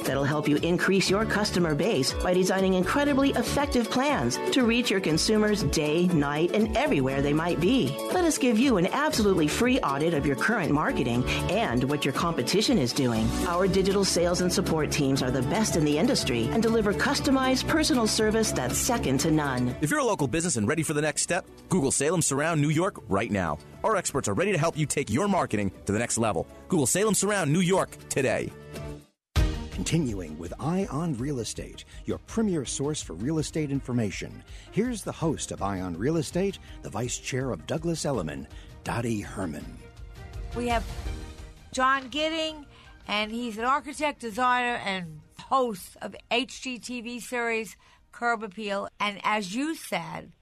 that'll 0.03 0.23
help 0.23 0.47
you 0.47 0.57
increase 0.57 1.09
your 1.09 1.25
customer 1.25 1.75
base 1.75 2.13
by 2.13 2.33
designing 2.33 2.73
incredibly 2.73 3.31
effective 3.31 3.89
plans 3.89 4.37
to 4.51 4.65
reach 4.65 4.89
your 4.89 4.99
consumers 4.99 5.63
day, 5.63 6.07
night, 6.07 6.51
and 6.53 6.75
everywhere 6.77 7.21
they 7.21 7.33
might 7.33 7.59
be. 7.59 7.95
Let 8.13 8.25
us 8.25 8.37
give 8.37 8.59
you 8.59 8.77
an 8.77 8.87
absolutely 8.87 9.47
free 9.47 9.79
audit 9.79 10.13
of 10.13 10.25
your 10.25 10.35
current 10.35 10.71
marketing 10.71 11.23
and 11.49 11.83
what 11.85 12.05
your 12.05 12.13
competition 12.13 12.77
is 12.77 12.93
doing. 12.93 13.29
Our 13.47 13.67
digital 13.67 14.03
sales 14.03 14.41
and 14.41 14.51
support 14.51 14.91
teams 14.91 15.21
are 15.21 15.31
the 15.31 15.43
best 15.43 15.75
in 15.75 15.85
the 15.85 15.97
industry 15.97 16.45
and 16.51 16.61
deliver 16.61 16.93
customized 16.93 17.67
personal 17.67 18.07
service 18.07 18.51
that's 18.51 18.77
second 18.77 19.19
to 19.21 19.31
none. 19.31 19.75
If 19.81 19.89
you're 19.89 19.99
a 19.99 20.05
local 20.05 20.27
business 20.27 20.57
and 20.57 20.67
ready 20.67 20.83
for 20.83 20.93
the 20.93 21.01
next 21.01 21.21
step, 21.21 21.45
Google 21.69 21.91
Salem 21.91 22.21
Surround 22.21 22.61
New 22.61 22.69
York 22.69 22.95
right 23.07 23.31
now. 23.31 23.57
Our 23.83 23.95
experts 23.95 24.27
are 24.27 24.33
ready 24.33 24.51
to 24.51 24.57
help 24.57 24.77
you 24.77 24.85
take 24.85 25.09
your 25.09 25.27
marketing 25.27 25.71
to 25.85 25.91
the 25.91 25.99
next 25.99 26.17
level. 26.17 26.47
Google 26.67 26.85
Salem 26.85 27.15
Surround 27.15 27.51
New 27.51 27.61
York 27.61 27.89
today. 28.09 28.51
Continuing 29.81 30.37
with 30.37 30.53
Eye 30.59 30.87
on 30.91 31.17
Real 31.17 31.39
Estate, 31.39 31.85
your 32.05 32.19
premier 32.19 32.65
source 32.65 33.01
for 33.01 33.13
real 33.13 33.39
estate 33.39 33.71
information. 33.71 34.43
Here's 34.71 35.01
the 35.01 35.11
host 35.11 35.51
of 35.51 35.63
Eye 35.63 35.81
on 35.81 35.97
Real 35.97 36.17
Estate, 36.17 36.59
the 36.83 36.89
vice 36.91 37.17
chair 37.17 37.49
of 37.49 37.65
Douglas 37.65 38.05
Elliman, 38.05 38.47
Dottie 38.83 39.21
Herman. 39.21 39.65
We 40.55 40.67
have 40.67 40.85
John 41.71 42.09
Gidding, 42.09 42.67
and 43.07 43.31
he's 43.31 43.57
an 43.57 43.63
architect, 43.63 44.21
designer, 44.21 44.79
and 44.85 45.19
host 45.39 45.97
of 45.99 46.15
HGTV 46.29 47.19
series 47.19 47.75
Curb 48.11 48.43
Appeal. 48.43 48.87
And 48.99 49.19
as 49.23 49.55
you 49.55 49.73
said, 49.73 50.33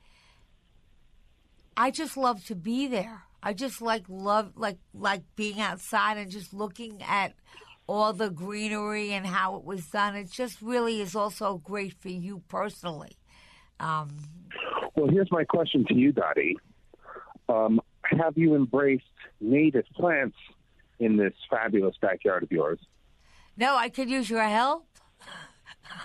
I 1.77 1.91
just 1.91 2.17
love 2.17 2.43
to 2.47 2.55
be 2.55 2.87
there. 2.87 3.23
I 3.41 3.53
just 3.53 3.81
like 3.81 4.03
love 4.09 4.51
like 4.57 4.79
like 4.93 5.21
being 5.37 5.61
outside 5.61 6.17
and 6.17 6.29
just 6.29 6.53
looking 6.53 7.01
at 7.01 7.35
all 7.89 8.13
the 8.13 8.29
greenery 8.29 9.11
and 9.13 9.25
how 9.25 9.55
it 9.55 9.65
was 9.65 9.87
done. 9.87 10.15
It 10.15 10.29
just 10.31 10.61
really 10.61 11.01
is 11.01 11.15
also 11.15 11.57
great 11.57 11.93
for 11.93 12.09
you 12.09 12.43
personally. 12.47 13.17
Um, 13.79 14.15
well, 14.95 15.09
here's 15.09 15.31
my 15.31 15.43
question 15.43 15.85
to 15.87 15.95
you, 15.95 16.11
Dottie. 16.11 16.57
Um, 17.47 17.81
have 18.03 18.37
you 18.37 18.55
embraced 18.55 19.05
native 19.41 19.85
plants 19.95 20.37
in 20.99 21.17
this 21.17 21.33
fabulous 21.49 21.95
backyard 21.99 22.43
of 22.43 22.51
yours? 22.51 22.79
No, 23.57 23.75
I 23.75 23.89
could 23.89 24.09
use 24.09 24.29
your 24.29 24.43
help. 24.43 24.85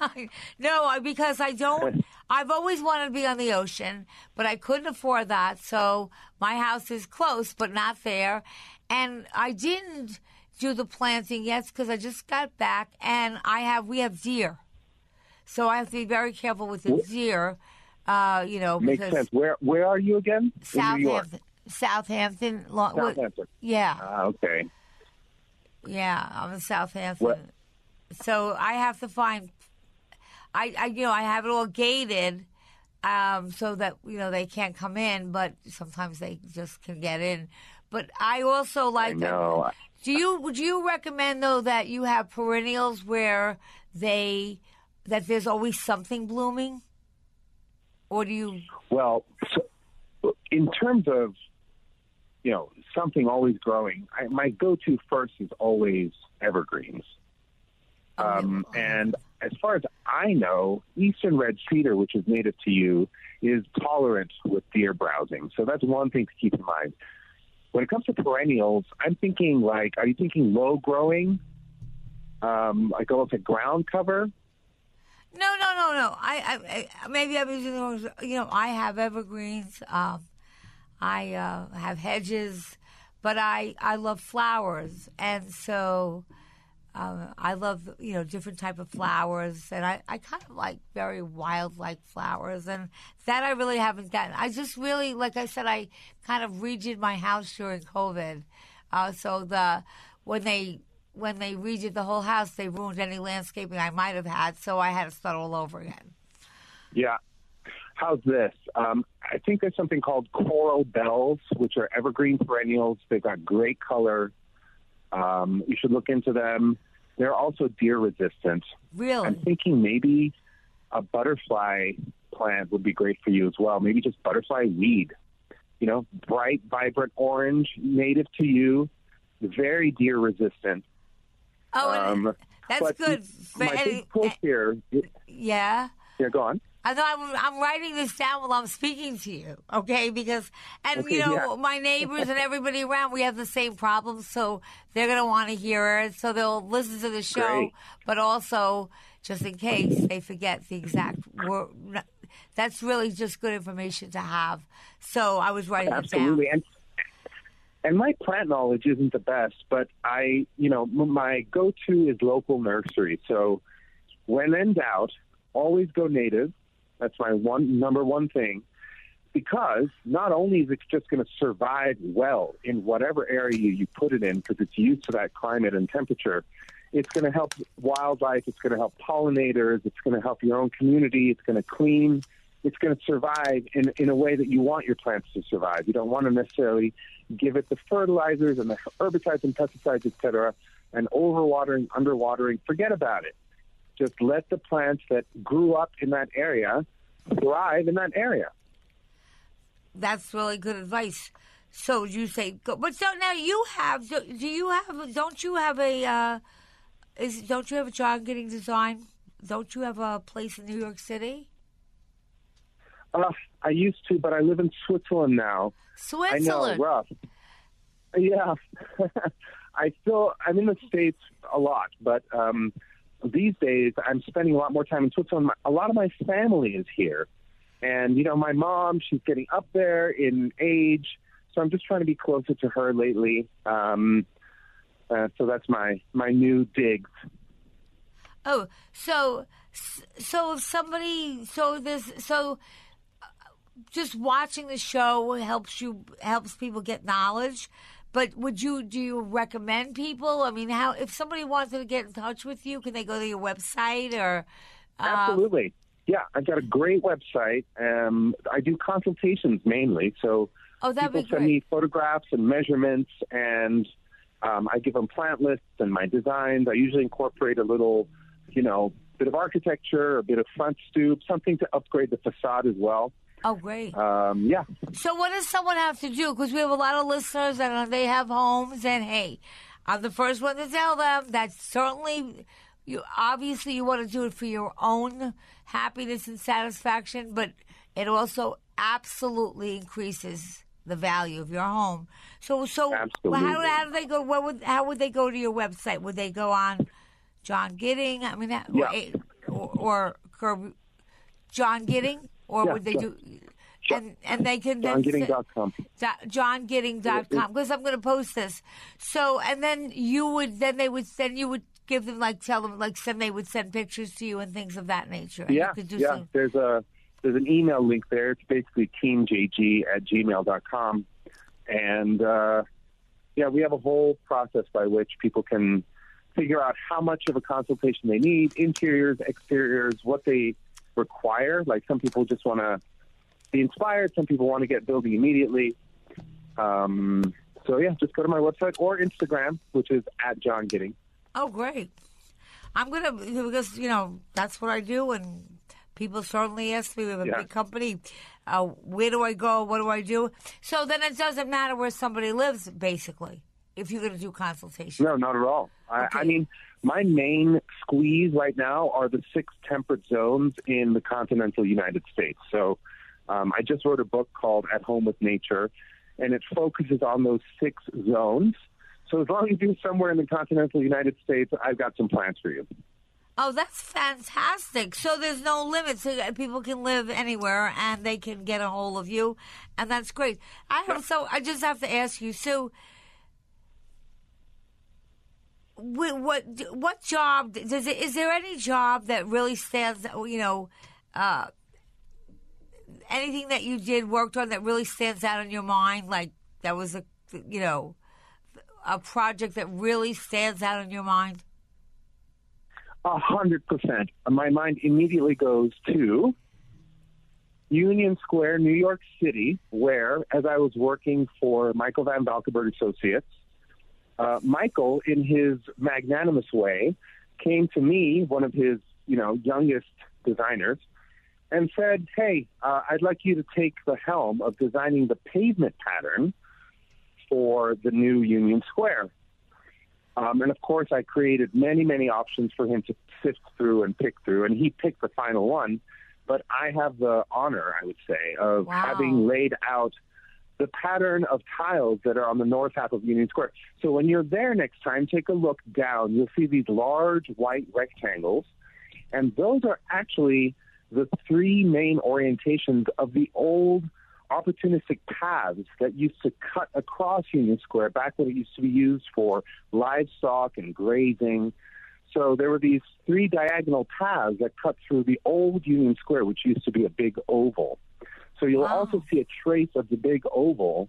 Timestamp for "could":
315.74-315.88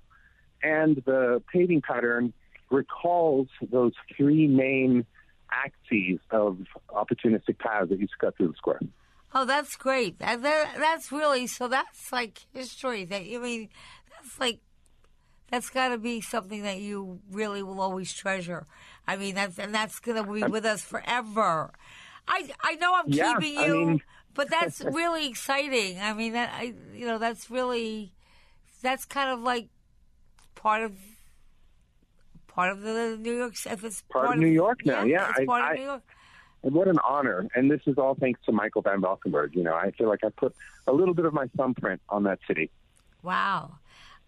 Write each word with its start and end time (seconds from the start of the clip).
and 0.64 0.98
the 1.06 1.42
paving 1.52 1.82
pattern 1.82 2.34
recalls 2.72 3.48
those 3.72 3.94
three 4.18 4.48
main 4.48 5.06
axes 5.52 6.20
of 6.32 6.58
opportunistic 6.90 7.60
paths 7.60 7.90
that 7.90 8.00
used 8.00 8.14
to 8.20 8.26
cut 8.26 8.36
through 8.38 8.48
the 8.50 8.56
square. 8.56 8.80
Oh, 9.34 9.46
that's 9.46 9.76
great. 9.76 10.20
That, 10.20 10.42
that, 10.42 10.76
that's 10.80 11.12
really 11.12 11.46
so. 11.48 11.68
That's 11.68 12.12
like 12.12 12.46
history. 12.54 13.06
That 13.06 13.22
I 13.22 13.38
mean, 13.38 13.70
that's 14.16 14.40
like 14.40 14.60
that's 15.52 15.70
got 15.70 15.90
to 15.90 15.98
be 15.98 16.22
something 16.22 16.64
that 16.64 16.80
you 16.80 17.20
really 17.32 17.62
will 17.62 17.80
always 17.82 18.12
treasure. 18.14 18.66
I 19.08 19.18
mean, 19.18 19.36
that's 19.36 19.60
and 19.60 19.76
that's 19.76 20.00
going 20.00 20.18
to 20.24 20.32
be 20.32 20.46
with 20.46 20.66
us 20.66 20.82
forever. 20.82 21.72
I 22.28 22.50
I 22.64 22.76
know 22.76 22.96
I'm 22.96 23.10
Yeah, 23.10 23.36
keeping 23.38 23.58
I 23.60 23.68
you, 23.68 23.86
mean- 23.88 24.02
but 24.36 24.50
that's 24.50 24.82
really 24.82 25.28
exciting. 25.28 26.00
I 26.00 26.14
mean, 26.14 26.34
that 26.34 26.52
I 26.54 26.74
you 26.94 27.08
know 27.08 27.18
that's 27.18 27.50
really 27.50 28.14
that's 28.84 29.06
kind 29.06 29.30
of 29.32 29.40
like 29.40 29.68
part 30.56 30.84
of 30.84 30.94
part 32.48 32.72
of 32.72 32.82
the 32.82 33.18
New 33.20 33.36
York. 33.36 33.54
If 33.66 33.84
it's 33.84 34.02
Part 34.04 34.34
of 34.34 34.38
New 34.38 34.48
York 34.48 34.86
now, 34.86 35.04
yeah, 35.04 35.30
it's 35.32 35.40
I- 35.40 35.46
part 35.46 35.64
I- 35.64 35.72
of 35.74 35.80
New 35.80 35.86
York. 35.86 36.04
And 36.64 36.74
what 36.74 36.88
an 36.88 36.98
honor. 37.08 37.48
And 37.54 37.70
this 37.70 37.82
is 37.86 38.00
all 38.00 38.16
thanks 38.16 38.40
to 38.48 38.52
Michael 38.52 38.82
Van 38.82 39.00
Valkenburgh. 39.00 39.56
You 39.56 39.62
know, 39.62 39.76
I 39.76 39.92
feel 39.92 40.08
like 40.08 40.24
I 40.24 40.30
put 40.30 40.56
a 40.88 40.92
little 40.94 41.14
bit 41.14 41.26
of 41.26 41.34
my 41.34 41.46
thumbprint 41.56 42.02
on 42.10 42.24
that 42.24 42.40
city. 42.48 42.72
Wow. 43.22 43.76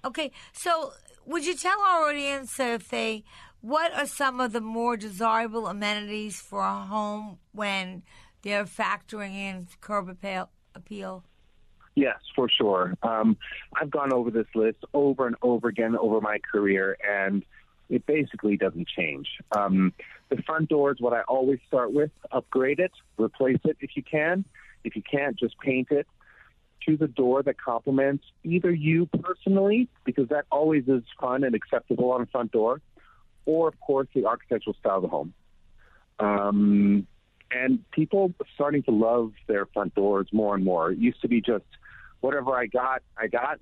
Okay, 0.06 0.32
so 0.54 0.94
would 1.26 1.48
you 1.48 1.56
tell 1.56 1.80
our 1.82 2.08
audience 2.10 2.60
if 2.60 2.90
they 2.90 3.24
what 3.62 3.92
are 3.94 4.06
some 4.06 4.40
of 4.40 4.54
the 4.54 4.62
more 4.62 4.96
desirable 4.98 5.66
amenities 5.66 6.40
for 6.40 6.62
a 6.62 6.76
home 6.76 7.40
when 7.54 8.04
they're 8.48 8.66
factoring 8.66 9.34
in 9.36 9.68
curb 9.82 10.08
appeal? 10.08 10.50
appeal? 10.74 11.24
Yes, 11.96 12.20
for 12.36 12.48
sure. 12.48 12.94
Um, 13.04 13.36
I've 13.76 13.90
gone 13.90 14.14
over 14.14 14.32
this 14.32 14.48
list 14.56 14.78
over 14.94 15.28
and 15.28 15.36
over 15.42 15.68
again 15.68 15.98
over 15.98 16.22
my 16.22 16.38
career, 16.40 16.98
and 17.06 17.44
it 17.90 18.06
basically 18.06 18.56
doesn't 18.56 18.88
change. 18.88 19.28
Um, 19.52 19.94
the 20.30 20.38
front 20.44 20.70
door 20.70 20.92
is 20.92 21.02
what 21.02 21.14
I 21.14 21.22
always 21.22 21.60
start 21.68 21.92
with. 21.92 22.12
Upgrade 22.32 22.80
it, 22.80 22.92
replace 23.18 23.60
it 23.66 23.78
if 23.82 23.98
you 23.98 24.04
can. 24.04 24.46
If 24.84 24.96
you 24.96 25.02
can't, 25.02 25.38
just 25.38 25.58
paint 25.60 25.92
it. 25.92 26.08
Choose 26.82 27.02
a 27.02 27.08
door 27.08 27.44
that 27.44 27.60
complements 27.60 28.24
either 28.44 28.72
you 28.72 29.08
personally, 29.08 29.90
because 30.06 30.30
that 30.30 30.46
always 30.52 30.88
is 30.88 31.04
fun 31.20 31.44
and 31.44 31.54
acceptable 31.56 32.12
on 32.12 32.22
a 32.22 32.28
front 32.28 32.52
door, 32.52 32.80
or 33.46 33.68
of 33.68 33.80
course 33.82 34.08
the 34.14 34.26
architectural 34.26 34.76
style 34.80 34.98
of 34.98 35.02
the 35.02 35.10
home. 35.10 35.34
Um, 36.20 37.08
and 37.52 37.80
people 37.92 38.34
starting 38.56 38.84
to 38.84 38.92
love 38.92 39.34
their 39.48 39.66
front 39.68 39.96
doors 39.96 40.28
more 40.32 40.56
and 40.56 40.64
more. 40.64 40.92
It 40.92 40.98
used 40.98 41.22
to 41.22 41.28
be 41.28 41.42
just 41.42 41.66
whatever 42.20 42.56
I 42.56 42.68
got, 42.68 43.04
I 43.18 43.28
got. 43.28 43.60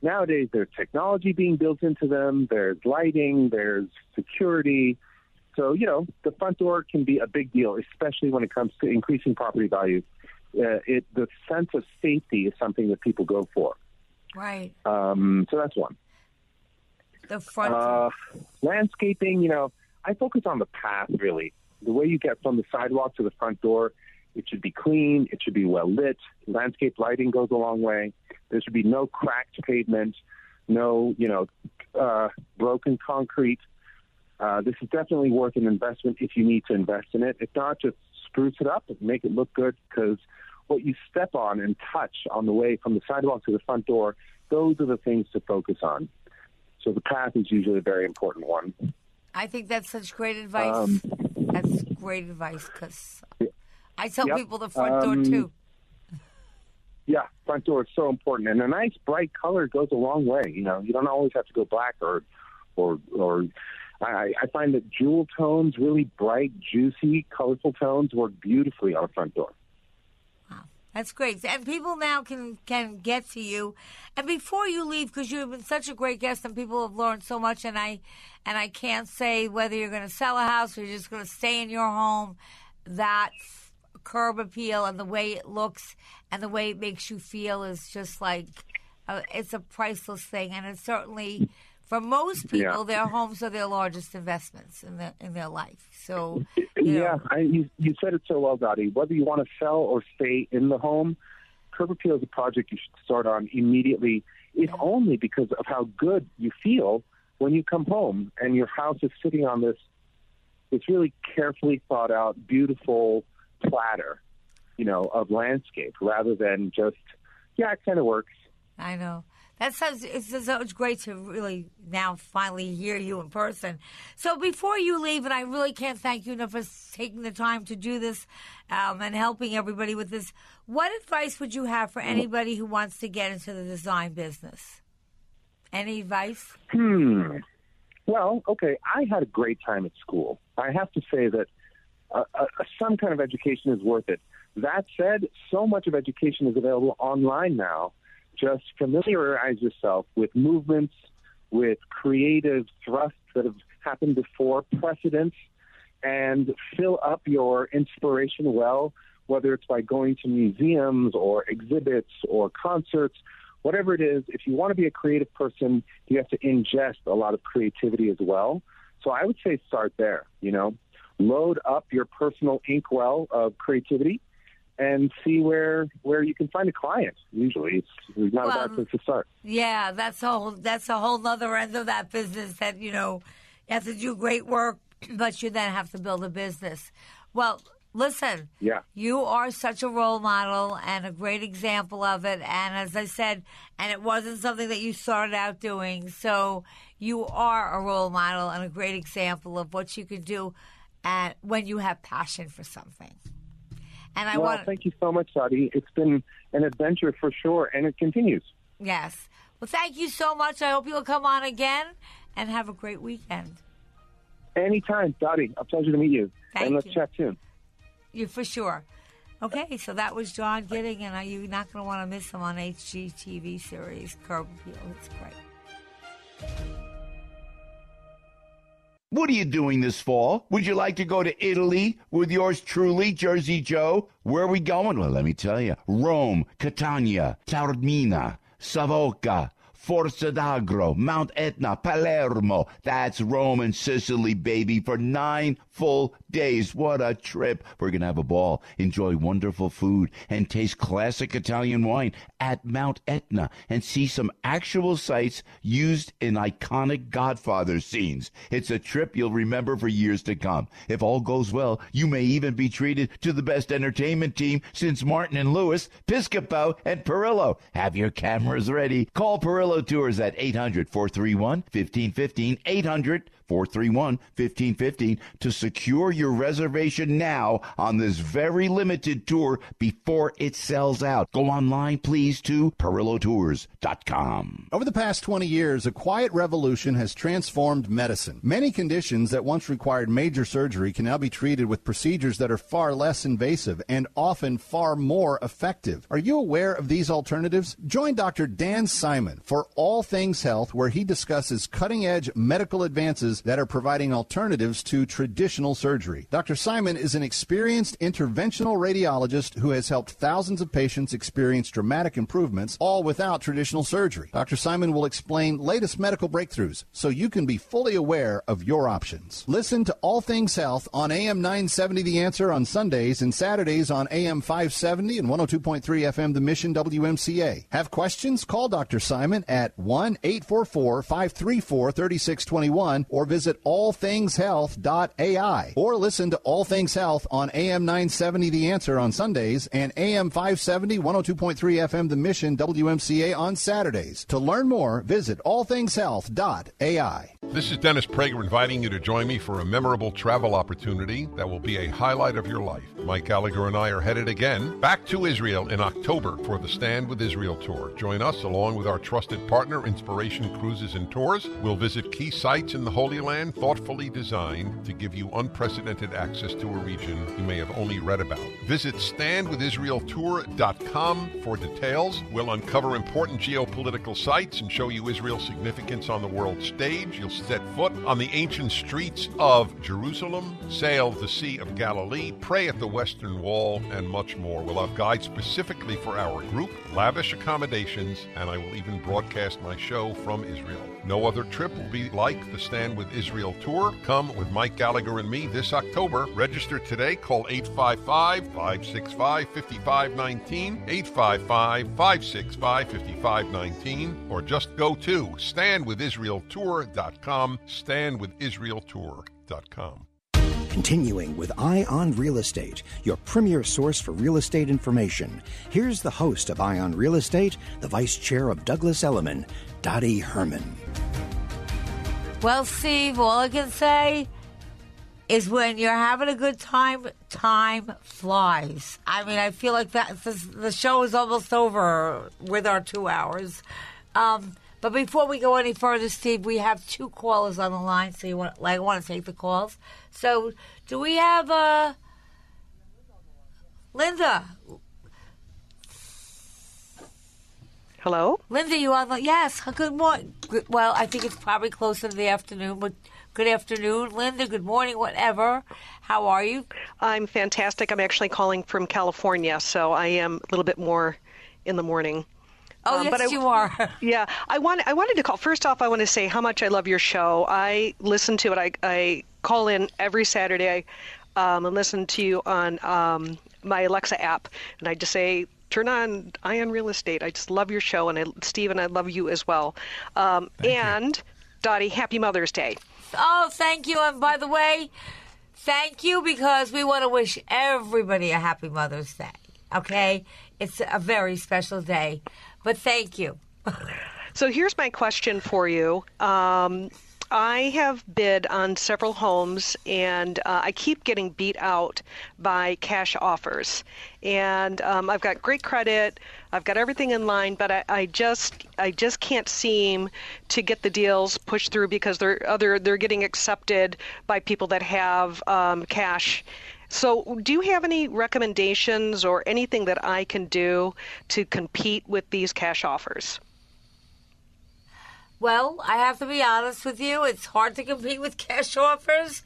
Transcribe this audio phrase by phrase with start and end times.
[0.00, 2.46] Nowadays, there's technology being built into them.
[2.50, 3.48] There's lighting.
[3.48, 4.96] There's security.
[5.56, 8.72] So you know, the front door can be a big deal, especially when it comes
[8.80, 10.04] to increasing property values.
[10.56, 13.74] Uh, it the sense of safety is something that people go for.
[14.36, 14.72] Right.
[14.84, 15.96] Um, so that's one.
[17.28, 17.74] The front.
[17.74, 18.10] Uh,
[18.62, 19.72] landscaping, you know,
[20.04, 21.52] I focus on the path really.
[21.82, 23.92] The way you get from the sidewalk to the front door,
[24.34, 25.28] it should be clean.
[25.32, 26.18] It should be well lit.
[26.46, 28.12] Landscape lighting goes a long way.
[28.50, 30.16] There should be no cracked pavement,
[30.66, 31.48] no, you know,
[31.98, 33.60] uh, broken concrete.
[34.40, 37.36] Uh, this is definitely worth an investment if you need to invest in it.
[37.40, 40.18] If not, just spruce it up and make it look good because
[40.68, 43.86] what you step on and touch on the way from the sidewalk to the front
[43.86, 44.16] door,
[44.50, 46.08] those are the things to focus on.
[46.82, 48.74] So the path is usually a very important one.
[49.38, 50.74] I think that's such great advice.
[50.74, 51.00] Um,
[51.52, 53.22] that's great advice because
[53.96, 54.36] I tell Yep.
[54.36, 55.52] people the front door Um, too.
[57.06, 60.42] Yeah, front door is so important, and a nice bright color goes a long way.
[60.48, 62.24] You know, you don't always have to go black or,
[62.74, 63.44] or, or.
[64.00, 69.08] I, I find that jewel tones, really bright, juicy, colorful tones, work beautifully on a
[69.08, 69.52] front door.
[70.94, 71.44] That's great.
[71.44, 73.74] And people now can can get to you.
[74.16, 77.22] And before you leave, because you've been such a great guest, and people have learned
[77.22, 78.00] so much, and I
[78.46, 81.22] and I can't say whether you're going to sell a house or you're just going
[81.22, 82.36] to stay in your home.
[82.84, 83.30] That
[84.04, 85.94] curb appeal and the way it looks
[86.30, 88.46] and the way it makes you feel is just like
[89.06, 90.52] uh, it's a priceless thing.
[90.52, 91.50] And it's certainly
[91.88, 92.84] for most people, Yeah.
[92.86, 95.88] their homes are their largest investments in their in their life.
[95.92, 98.88] So you Yeah, I, you, you said it so well, Dottie.
[98.88, 101.16] Whether you want to sell or stay in the home,
[101.72, 104.22] Curb Appeal is a project you should start on immediately,
[104.54, 107.02] if only because of how good you feel
[107.38, 109.76] when you come home and your house is sitting on this
[110.70, 113.24] this really carefully thought out, beautiful
[113.66, 114.20] platter,
[114.76, 116.96] you know, of landscape rather than just
[117.56, 118.32] yeah, it kind of works.
[118.78, 119.24] I know.
[119.58, 123.78] That sounds it's just it's great to really now finally hear you in person.
[124.16, 127.64] So before you leave, and I really can't thank you enough for taking the time
[127.66, 128.26] to do this
[128.70, 130.32] um, and helping everybody with this.
[130.66, 134.82] What advice would you have for anybody who wants to get into the design business?
[135.72, 136.52] Any advice?
[136.70, 137.38] Hmm.
[138.06, 138.78] Well, okay.
[138.94, 140.40] I had a great time at school.
[140.56, 141.46] I have to say that
[142.10, 142.46] uh, uh,
[142.78, 144.20] some kind of education is worth it.
[144.56, 147.92] That said, so much of education is available online now.
[148.40, 150.94] Just familiarize yourself with movements,
[151.50, 155.36] with creative thrusts that have happened before, precedents,
[156.02, 158.92] and fill up your inspiration well,
[159.26, 163.16] whether it's by going to museums or exhibits or concerts,
[163.62, 164.22] whatever it is.
[164.28, 167.42] If you want to be a creative person, you have to ingest a lot of
[167.42, 168.62] creativity as well.
[169.02, 170.74] So I would say start there, you know,
[171.18, 174.20] load up your personal inkwell of creativity
[174.78, 177.14] and see where where you can find a client.
[177.32, 179.26] Usually, it's, it's not a bad place to start.
[179.42, 183.20] Yeah, that's a whole that's a whole other end of that business that, you know,
[183.68, 184.78] you have to do great work,
[185.12, 186.92] but you then have to build a business.
[187.34, 187.60] Well,
[187.92, 188.80] listen, Yeah.
[188.94, 192.40] you are such a role model and a great example of it.
[192.40, 193.42] And as I said,
[193.78, 196.08] and it wasn't something that you started out doing.
[196.08, 196.64] So
[196.98, 200.54] you are a role model and a great example of what you can do
[201.04, 203.14] at, when you have passion for something.
[204.18, 205.70] And I well, want thank you so much, Dottie.
[205.72, 208.42] It's been an adventure for sure, and it continues.
[208.80, 209.28] Yes.
[209.60, 210.60] Well, thank you so much.
[210.60, 211.86] I hope you'll come on again
[212.34, 213.58] and have a great weekend.
[214.56, 215.54] Anytime, Dottie.
[215.56, 216.32] A pleasure to meet you.
[216.52, 216.94] Thank and let's you.
[216.94, 217.36] chat soon.
[218.12, 218.82] You for sure.
[219.40, 222.42] Okay, so that was John Gidding, and you're not going to want to miss him
[222.42, 224.74] on HGTV series Curb Appeal.
[224.98, 226.87] It's great.
[229.10, 230.44] What are you doing this fall?
[230.50, 234.10] Would you like to go to Italy with yours truly, Jersey Joe?
[234.22, 234.98] Where are we going?
[234.98, 235.76] Well, let me tell you.
[235.86, 242.66] Rome, Catania, Taormina, Savoca, Forza d'Agro, Mount Etna, Palermo.
[242.82, 246.74] That's Rome and Sicily, baby, for nine full days.
[246.74, 247.62] What a trip.
[247.78, 252.64] We're going to have a ball, enjoy wonderful food, and taste classic Italian wine at
[252.64, 258.32] Mount Etna and see some actual sites used in iconic Godfather scenes.
[258.50, 260.66] It's a trip you'll remember for years to come.
[260.88, 265.04] If all goes well, you may even be treated to the best entertainment team since
[265.04, 267.56] Martin and Lewis, Piscopo, and Perillo.
[267.74, 269.04] Have your cameras ready.
[269.14, 272.58] Call Perillo Tours at 800 431 1515.
[272.66, 280.54] 800 431 1515 to secure your reservation now on this very limited tour before it
[280.54, 281.30] sells out.
[281.32, 284.68] Go online, please, to PerilloTours.com.
[284.72, 288.40] Over the past 20 years, a quiet revolution has transformed medicine.
[288.42, 292.58] Many conditions that once required major surgery can now be treated with procedures that are
[292.58, 296.06] far less invasive and often far more effective.
[296.10, 297.76] Are you aware of these alternatives?
[297.86, 298.46] Join Dr.
[298.46, 303.66] Dan Simon for All Things Health, where he discusses cutting edge medical advances that are
[303.66, 306.26] providing alternatives to traditional surgery.
[306.30, 306.56] Dr.
[306.56, 312.76] Simon is an experienced interventional radiologist who has helped thousands of patients experience dramatic improvements,
[312.80, 314.30] all without traditional surgery.
[314.32, 314.56] Dr.
[314.56, 319.44] Simon will explain latest medical breakthroughs so you can be fully aware of your options.
[319.46, 324.08] Listen to All Things Health on AM 970 The Answer on Sundays and Saturdays on
[324.10, 327.66] AM 570 and 102.3 FM The Mission WMCA.
[327.70, 328.44] Have questions?
[328.44, 329.00] Call Dr.
[329.00, 337.26] Simon at 1 844 534 3621 or visit allthingshealth.ai or listen to All Things Health
[337.30, 343.38] on AM 970 The Answer on Sundays and AM 570 102.3 FM The Mission WMCA
[343.38, 344.24] on Saturdays.
[344.26, 347.34] To learn more, visit allthingshealth.ai.
[347.42, 351.48] This is Dennis Prager inviting you to join me for a memorable travel opportunity that
[351.48, 352.82] will be a highlight of your life.
[353.04, 357.08] Mike Gallagher and I are headed again back to Israel in October for the Stand
[357.08, 357.92] with Israel tour.
[357.96, 361.48] Join us along with our trusted partner, Inspiration Cruises and Tours.
[361.62, 366.54] We'll visit key sites in the Holy Land thoughtfully designed to give you unprecedented access
[366.54, 368.38] to a region you may have only read about.
[368.66, 372.22] Visit standwithisraeltour.com for details.
[372.32, 377.18] We'll uncover important geopolitical sites and show you Israel's significance on the world stage.
[377.18, 382.68] You'll set foot on the ancient streets of Jerusalem, sail the Sea of Galilee, pray
[382.68, 384.62] at the Western Wall, and much more.
[384.62, 389.76] We'll have guides specifically for our group, lavish accommodations, and I will even broadcast my
[389.76, 390.97] show from Israel.
[391.04, 393.94] No other trip will be like the Stand with Israel tour.
[394.04, 396.26] Come with Mike Gallagher and me this October.
[396.34, 397.16] Register today.
[397.16, 410.06] Call 855 565 5519, 855 565 5519, or just go to standwithisraeltour.com, standwithisraeltour.com.
[410.68, 415.42] Continuing with Eye on Real Estate, your premier source for real estate information.
[415.70, 419.44] Here's the host of Eye on Real Estate, the vice chair of Douglas Elliman,
[419.82, 420.76] Dottie Herman.
[422.42, 424.28] Well, Steve, all I can say
[425.28, 428.98] is when you're having a good time, time flies.
[429.06, 433.62] I mean, I feel like that the show is almost over with our two hours.
[434.14, 438.12] Um, but before we go any further, Steve, we have two callers on the line,
[438.12, 439.76] so you want, like, I want to take the calls.
[440.10, 440.52] So,
[440.86, 441.94] do we have uh,
[443.92, 444.44] Linda?
[448.00, 448.76] Hello, Linda.
[448.76, 449.08] You on?
[449.08, 449.60] the Yes.
[449.60, 450.34] Good morning.
[450.68, 452.92] Well, I think it's probably closer to the afternoon, but
[453.34, 454.46] good afternoon, Linda.
[454.46, 455.64] Good morning, whatever.
[456.02, 456.64] How are you?
[457.00, 457.90] I'm fantastic.
[457.90, 461.16] I'm actually calling from California, so I am a little bit more
[461.64, 462.24] in the morning.
[462.86, 463.90] Oh, Um, yes, but I- you are.
[464.00, 464.82] Yeah, I want.
[464.86, 465.36] I wanted to call.
[465.36, 467.46] First off, I want to say how much I love your show.
[467.48, 468.58] I listen to it.
[468.58, 470.84] I, I call in every Saturday
[471.34, 475.46] um, and listen to you on um, my Alexa app, and I just say.
[475.70, 477.22] Turn on Eye on Real Estate.
[477.22, 479.76] I just love your show, and I, Steven, I love you as well.
[480.16, 481.20] Um, and
[481.62, 482.76] Dottie, Happy Mother's Day.
[483.14, 483.98] Oh, thank you.
[484.00, 484.90] And by the way,
[485.56, 489.30] thank you because we want to wish everybody a happy Mother's Day.
[489.74, 490.24] Okay?
[490.58, 492.22] It's a very special day.
[492.64, 493.38] But thank you.
[494.34, 496.04] So here's my question for you.
[496.20, 496.90] Um,
[497.30, 502.00] I have bid on several homes, and uh, I keep getting beat out
[502.38, 503.84] by cash offers.
[504.22, 506.20] And um, I've got great credit,
[506.52, 510.08] I've got everything in line, but I, I just I just can't seem
[510.48, 514.82] to get the deals pushed through because they're other they're getting accepted by people that
[514.82, 516.42] have um, cash.
[516.88, 520.94] So, do you have any recommendations or anything that I can do
[521.28, 523.38] to compete with these cash offers?
[525.40, 527.24] Well, I have to be honest with you.
[527.24, 529.42] It's hard to compete with cash offers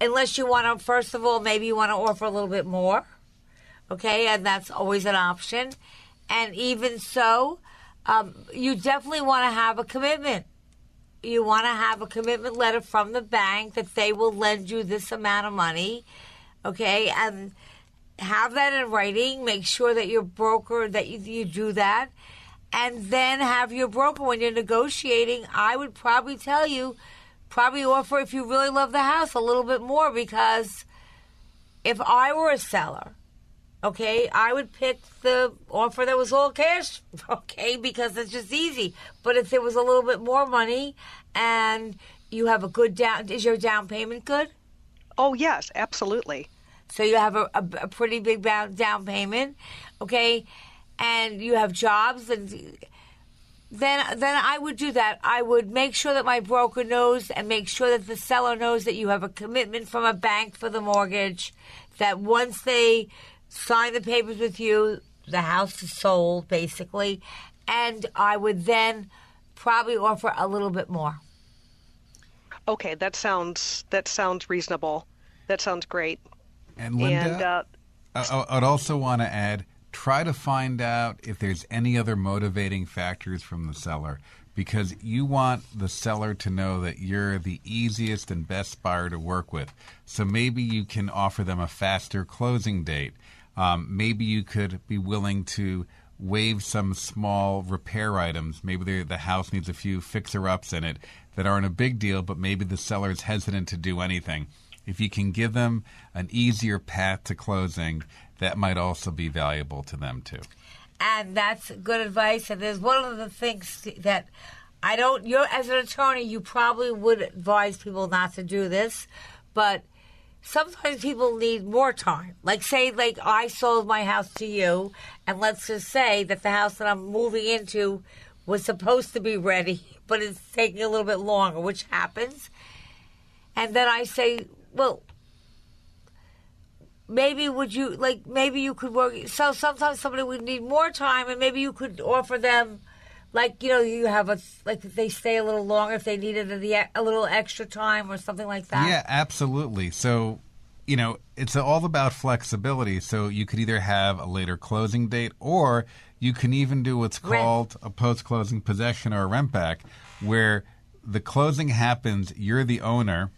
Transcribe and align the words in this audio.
unless 0.00 0.36
you 0.36 0.46
want 0.46 0.78
to, 0.78 0.84
first 0.84 1.14
of 1.14 1.24
all, 1.24 1.40
maybe 1.40 1.66
you 1.66 1.76
want 1.76 1.90
to 1.90 1.94
offer 1.94 2.24
a 2.24 2.30
little 2.30 2.48
bit 2.48 2.66
more. 2.66 3.06
Okay? 3.90 4.26
And 4.26 4.44
that's 4.44 4.70
always 4.70 5.06
an 5.06 5.14
option. 5.14 5.72
And 6.28 6.54
even 6.54 6.98
so, 6.98 7.60
um, 8.06 8.34
you 8.52 8.74
definitely 8.74 9.20
want 9.20 9.44
to 9.48 9.54
have 9.54 9.78
a 9.78 9.84
commitment. 9.84 10.46
you 11.22 11.44
want 11.44 11.64
to 11.64 11.70
have 11.70 12.02
a 12.02 12.06
commitment 12.06 12.56
letter 12.56 12.80
from 12.80 13.12
the 13.12 13.22
bank 13.22 13.74
that 13.74 13.94
they 13.94 14.12
will 14.12 14.32
lend 14.32 14.70
you 14.70 14.82
this 14.82 15.10
amount 15.10 15.46
of 15.46 15.52
money, 15.52 16.04
okay, 16.64 17.08
and 17.08 17.52
have 18.18 18.54
that 18.54 18.72
in 18.72 18.90
writing. 18.90 19.44
Make 19.44 19.64
sure 19.64 19.92
that 19.94 20.08
your 20.08 20.22
broker 20.22 20.88
that 20.88 21.08
you, 21.08 21.18
you 21.18 21.44
do 21.44 21.72
that, 21.72 22.10
and 22.72 23.06
then 23.06 23.40
have 23.40 23.72
your 23.72 23.88
broker 23.88 24.22
when 24.22 24.40
you're 24.40 24.52
negotiating. 24.52 25.44
I 25.54 25.76
would 25.76 25.94
probably 25.94 26.36
tell 26.36 26.66
you, 26.66 26.96
probably 27.48 27.84
offer 27.84 28.18
if 28.18 28.34
you 28.34 28.48
really 28.48 28.68
love 28.68 28.92
the 28.92 29.02
house 29.02 29.34
a 29.34 29.40
little 29.40 29.64
bit 29.64 29.80
more 29.80 30.12
because 30.12 30.84
if 31.84 32.00
I 32.00 32.32
were 32.32 32.50
a 32.50 32.58
seller, 32.58 33.12
okay, 33.82 34.28
I 34.32 34.52
would 34.52 34.72
pick 34.72 34.98
the 35.22 35.52
offer 35.70 36.04
that 36.04 36.18
was 36.18 36.32
all 36.32 36.50
cash, 36.50 37.00
okay, 37.30 37.76
because 37.76 38.16
it's 38.16 38.32
just 38.32 38.52
easy. 38.52 38.94
But 39.22 39.36
if 39.36 39.50
there 39.50 39.60
was 39.60 39.74
a 39.74 39.82
little 39.82 40.02
bit 40.02 40.20
more 40.20 40.46
money 40.46 40.96
and 41.34 41.96
you 42.30 42.46
have 42.46 42.64
a 42.64 42.68
good 42.68 42.94
down, 42.94 43.28
is 43.30 43.44
your 43.44 43.56
down 43.56 43.86
payment 43.88 44.24
good? 44.24 44.48
Oh, 45.16 45.34
yes, 45.34 45.70
absolutely. 45.74 46.48
So 46.90 47.02
you 47.02 47.16
have 47.16 47.36
a, 47.36 47.48
a, 47.54 47.64
a 47.82 47.88
pretty 47.88 48.20
big 48.20 48.42
down 48.42 49.04
payment, 49.04 49.56
okay, 50.00 50.44
and 50.98 51.40
you 51.40 51.54
have 51.54 51.72
jobs 51.72 52.30
and 52.30 52.76
then 53.70 54.18
then 54.18 54.40
I 54.42 54.58
would 54.58 54.76
do 54.76 54.92
that. 54.92 55.18
I 55.22 55.42
would 55.42 55.70
make 55.70 55.94
sure 55.94 56.14
that 56.14 56.24
my 56.24 56.40
broker 56.40 56.84
knows 56.84 57.30
and 57.30 57.48
make 57.48 57.68
sure 57.68 57.90
that 57.90 58.06
the 58.06 58.16
seller 58.16 58.56
knows 58.56 58.84
that 58.84 58.94
you 58.94 59.08
have 59.08 59.22
a 59.22 59.28
commitment 59.28 59.88
from 59.88 60.04
a 60.04 60.14
bank 60.14 60.56
for 60.56 60.68
the 60.68 60.80
mortgage. 60.80 61.52
That 61.98 62.20
once 62.20 62.62
they 62.62 63.08
sign 63.48 63.92
the 63.92 64.00
papers 64.00 64.38
with 64.38 64.60
you, 64.60 65.00
the 65.26 65.40
house 65.40 65.82
is 65.82 65.92
sold 65.92 66.48
basically, 66.48 67.20
and 67.66 68.06
I 68.14 68.36
would 68.36 68.66
then 68.66 69.10
probably 69.54 69.96
offer 69.96 70.32
a 70.36 70.46
little 70.46 70.70
bit 70.70 70.88
more. 70.88 71.16
Okay, 72.68 72.94
that 72.94 73.16
sounds 73.16 73.84
that 73.90 74.06
sounds 74.06 74.48
reasonable. 74.48 75.06
That 75.48 75.60
sounds 75.60 75.86
great. 75.86 76.20
And 76.76 76.96
Linda, 76.96 77.32
and, 77.32 77.42
uh, 77.42 77.62
I, 78.14 78.56
I'd 78.56 78.64
also 78.64 78.96
want 78.96 79.22
to 79.22 79.32
add 79.32 79.64
try 79.96 80.22
to 80.22 80.34
find 80.34 80.82
out 80.82 81.18
if 81.22 81.38
there's 81.38 81.64
any 81.70 81.96
other 81.96 82.14
motivating 82.14 82.84
factors 82.84 83.42
from 83.42 83.66
the 83.66 83.72
seller 83.72 84.20
because 84.54 84.94
you 85.02 85.24
want 85.24 85.64
the 85.74 85.88
seller 85.88 86.34
to 86.34 86.50
know 86.50 86.82
that 86.82 86.98
you're 86.98 87.38
the 87.38 87.62
easiest 87.64 88.30
and 88.30 88.46
best 88.46 88.82
buyer 88.82 89.08
to 89.08 89.18
work 89.18 89.54
with. 89.54 89.72
So 90.04 90.22
maybe 90.22 90.62
you 90.62 90.84
can 90.84 91.08
offer 91.08 91.44
them 91.44 91.58
a 91.58 91.66
faster 91.66 92.26
closing 92.26 92.84
date. 92.84 93.14
Um, 93.56 93.86
maybe 93.90 94.26
you 94.26 94.42
could 94.42 94.86
be 94.86 94.98
willing 94.98 95.44
to 95.56 95.86
waive 96.18 96.62
some 96.62 96.92
small 96.92 97.62
repair 97.62 98.18
items. 98.18 98.62
Maybe 98.62 99.02
the 99.02 99.16
house 99.16 99.50
needs 99.50 99.70
a 99.70 99.74
few 99.74 100.02
fixer 100.02 100.46
ups 100.46 100.74
in 100.74 100.84
it 100.84 100.98
that 101.36 101.46
aren't 101.46 101.66
a 101.66 101.70
big 101.70 101.98
deal, 101.98 102.20
but 102.20 102.36
maybe 102.36 102.66
the 102.66 102.76
seller 102.76 103.10
is 103.10 103.22
hesitant 103.22 103.68
to 103.68 103.78
do 103.78 104.00
anything. 104.00 104.48
If 104.86 105.00
you 105.00 105.10
can 105.10 105.32
give 105.32 105.52
them 105.52 105.84
an 106.14 106.28
easier 106.30 106.78
path 106.78 107.24
to 107.24 107.34
closing, 107.34 108.04
that 108.38 108.56
might 108.56 108.76
also 108.76 109.10
be 109.10 109.28
valuable 109.28 109.82
to 109.84 109.96
them 109.96 110.22
too. 110.22 110.40
And 111.00 111.36
that's 111.36 111.70
good 111.70 112.06
advice. 112.06 112.50
And 112.50 112.60
there's 112.60 112.78
one 112.78 113.04
of 113.04 113.18
the 113.18 113.28
things 113.28 113.86
that 113.98 114.28
I 114.82 114.96
don't. 114.96 115.26
You're 115.26 115.46
as 115.50 115.68
an 115.68 115.76
attorney, 115.78 116.22
you 116.22 116.40
probably 116.40 116.92
would 116.92 117.20
advise 117.20 117.76
people 117.78 118.08
not 118.08 118.34
to 118.34 118.42
do 118.42 118.68
this, 118.68 119.06
but 119.52 119.82
sometimes 120.42 121.00
people 121.00 121.36
need 121.36 121.66
more 121.66 121.92
time. 121.92 122.36
Like 122.42 122.62
say, 122.62 122.92
like 122.92 123.18
I 123.22 123.48
sold 123.48 123.86
my 123.86 124.04
house 124.04 124.32
to 124.34 124.46
you, 124.46 124.92
and 125.26 125.40
let's 125.40 125.66
just 125.66 125.88
say 125.88 126.24
that 126.24 126.42
the 126.42 126.50
house 126.50 126.74
that 126.74 126.88
I'm 126.88 127.04
moving 127.06 127.44
into 127.46 128.02
was 128.46 128.64
supposed 128.64 129.12
to 129.14 129.20
be 129.20 129.36
ready, 129.36 129.80
but 130.06 130.22
it's 130.22 130.40
taking 130.52 130.82
a 130.82 130.88
little 130.88 131.06
bit 131.06 131.18
longer, 131.18 131.60
which 131.60 131.82
happens. 131.84 132.48
And 133.56 133.74
then 133.74 133.88
I 133.88 134.04
say, 134.04 134.46
well, 134.76 135.02
maybe 137.08 137.48
would 137.48 137.74
you 137.74 137.90
like 137.90 138.26
maybe 138.26 138.60
you 138.60 138.74
could 138.74 138.94
work 138.94 139.14
so 139.28 139.52
sometimes 139.52 140.00
somebody 140.00 140.22
would 140.22 140.42
need 140.42 140.62
more 140.62 140.90
time 140.90 141.28
and 141.28 141.38
maybe 141.38 141.60
you 141.60 141.72
could 141.72 142.00
offer 142.00 142.36
them 142.36 142.80
like 143.32 143.62
you 143.62 143.68
know 143.68 143.80
you 143.80 144.06
have 144.06 144.28
a 144.28 144.38
like 144.64 144.80
they 144.80 145.08
stay 145.08 145.36
a 145.36 145.44
little 145.44 145.64
longer 145.64 145.94
if 145.94 146.04
they 146.04 146.16
needed 146.16 146.50
a, 146.50 146.88
a 146.94 147.02
little 147.02 147.26
extra 147.26 147.66
time 147.66 148.10
or 148.10 148.16
something 148.18 148.46
like 148.46 148.68
that. 148.68 148.88
Yeah 148.88 149.02
absolutely. 149.06 149.90
So 149.90 150.40
you 150.86 150.96
know 150.96 151.18
it's 151.36 151.54
all 151.54 151.84
about 151.84 152.12
flexibility. 152.12 152.98
So 153.00 153.28
you 153.28 153.46
could 153.46 153.60
either 153.60 153.80
have 153.80 154.18
a 154.18 154.26
later 154.26 154.56
closing 154.56 155.08
date 155.08 155.32
or 155.38 155.86
you 156.18 156.32
can 156.32 156.52
even 156.52 156.82
do 156.82 156.96
what's 156.96 157.18
called 157.18 157.74
rent. 157.74 157.86
a 157.86 157.90
post-closing 157.90 158.62
possession 158.62 159.12
or 159.12 159.22
a 159.22 159.26
rent 159.26 159.52
back 159.52 159.82
where 160.20 160.64
the 161.04 161.20
closing 161.20 161.68
happens 161.68 162.32
you're 162.36 162.64
the 162.64 162.80
owner 162.80 163.30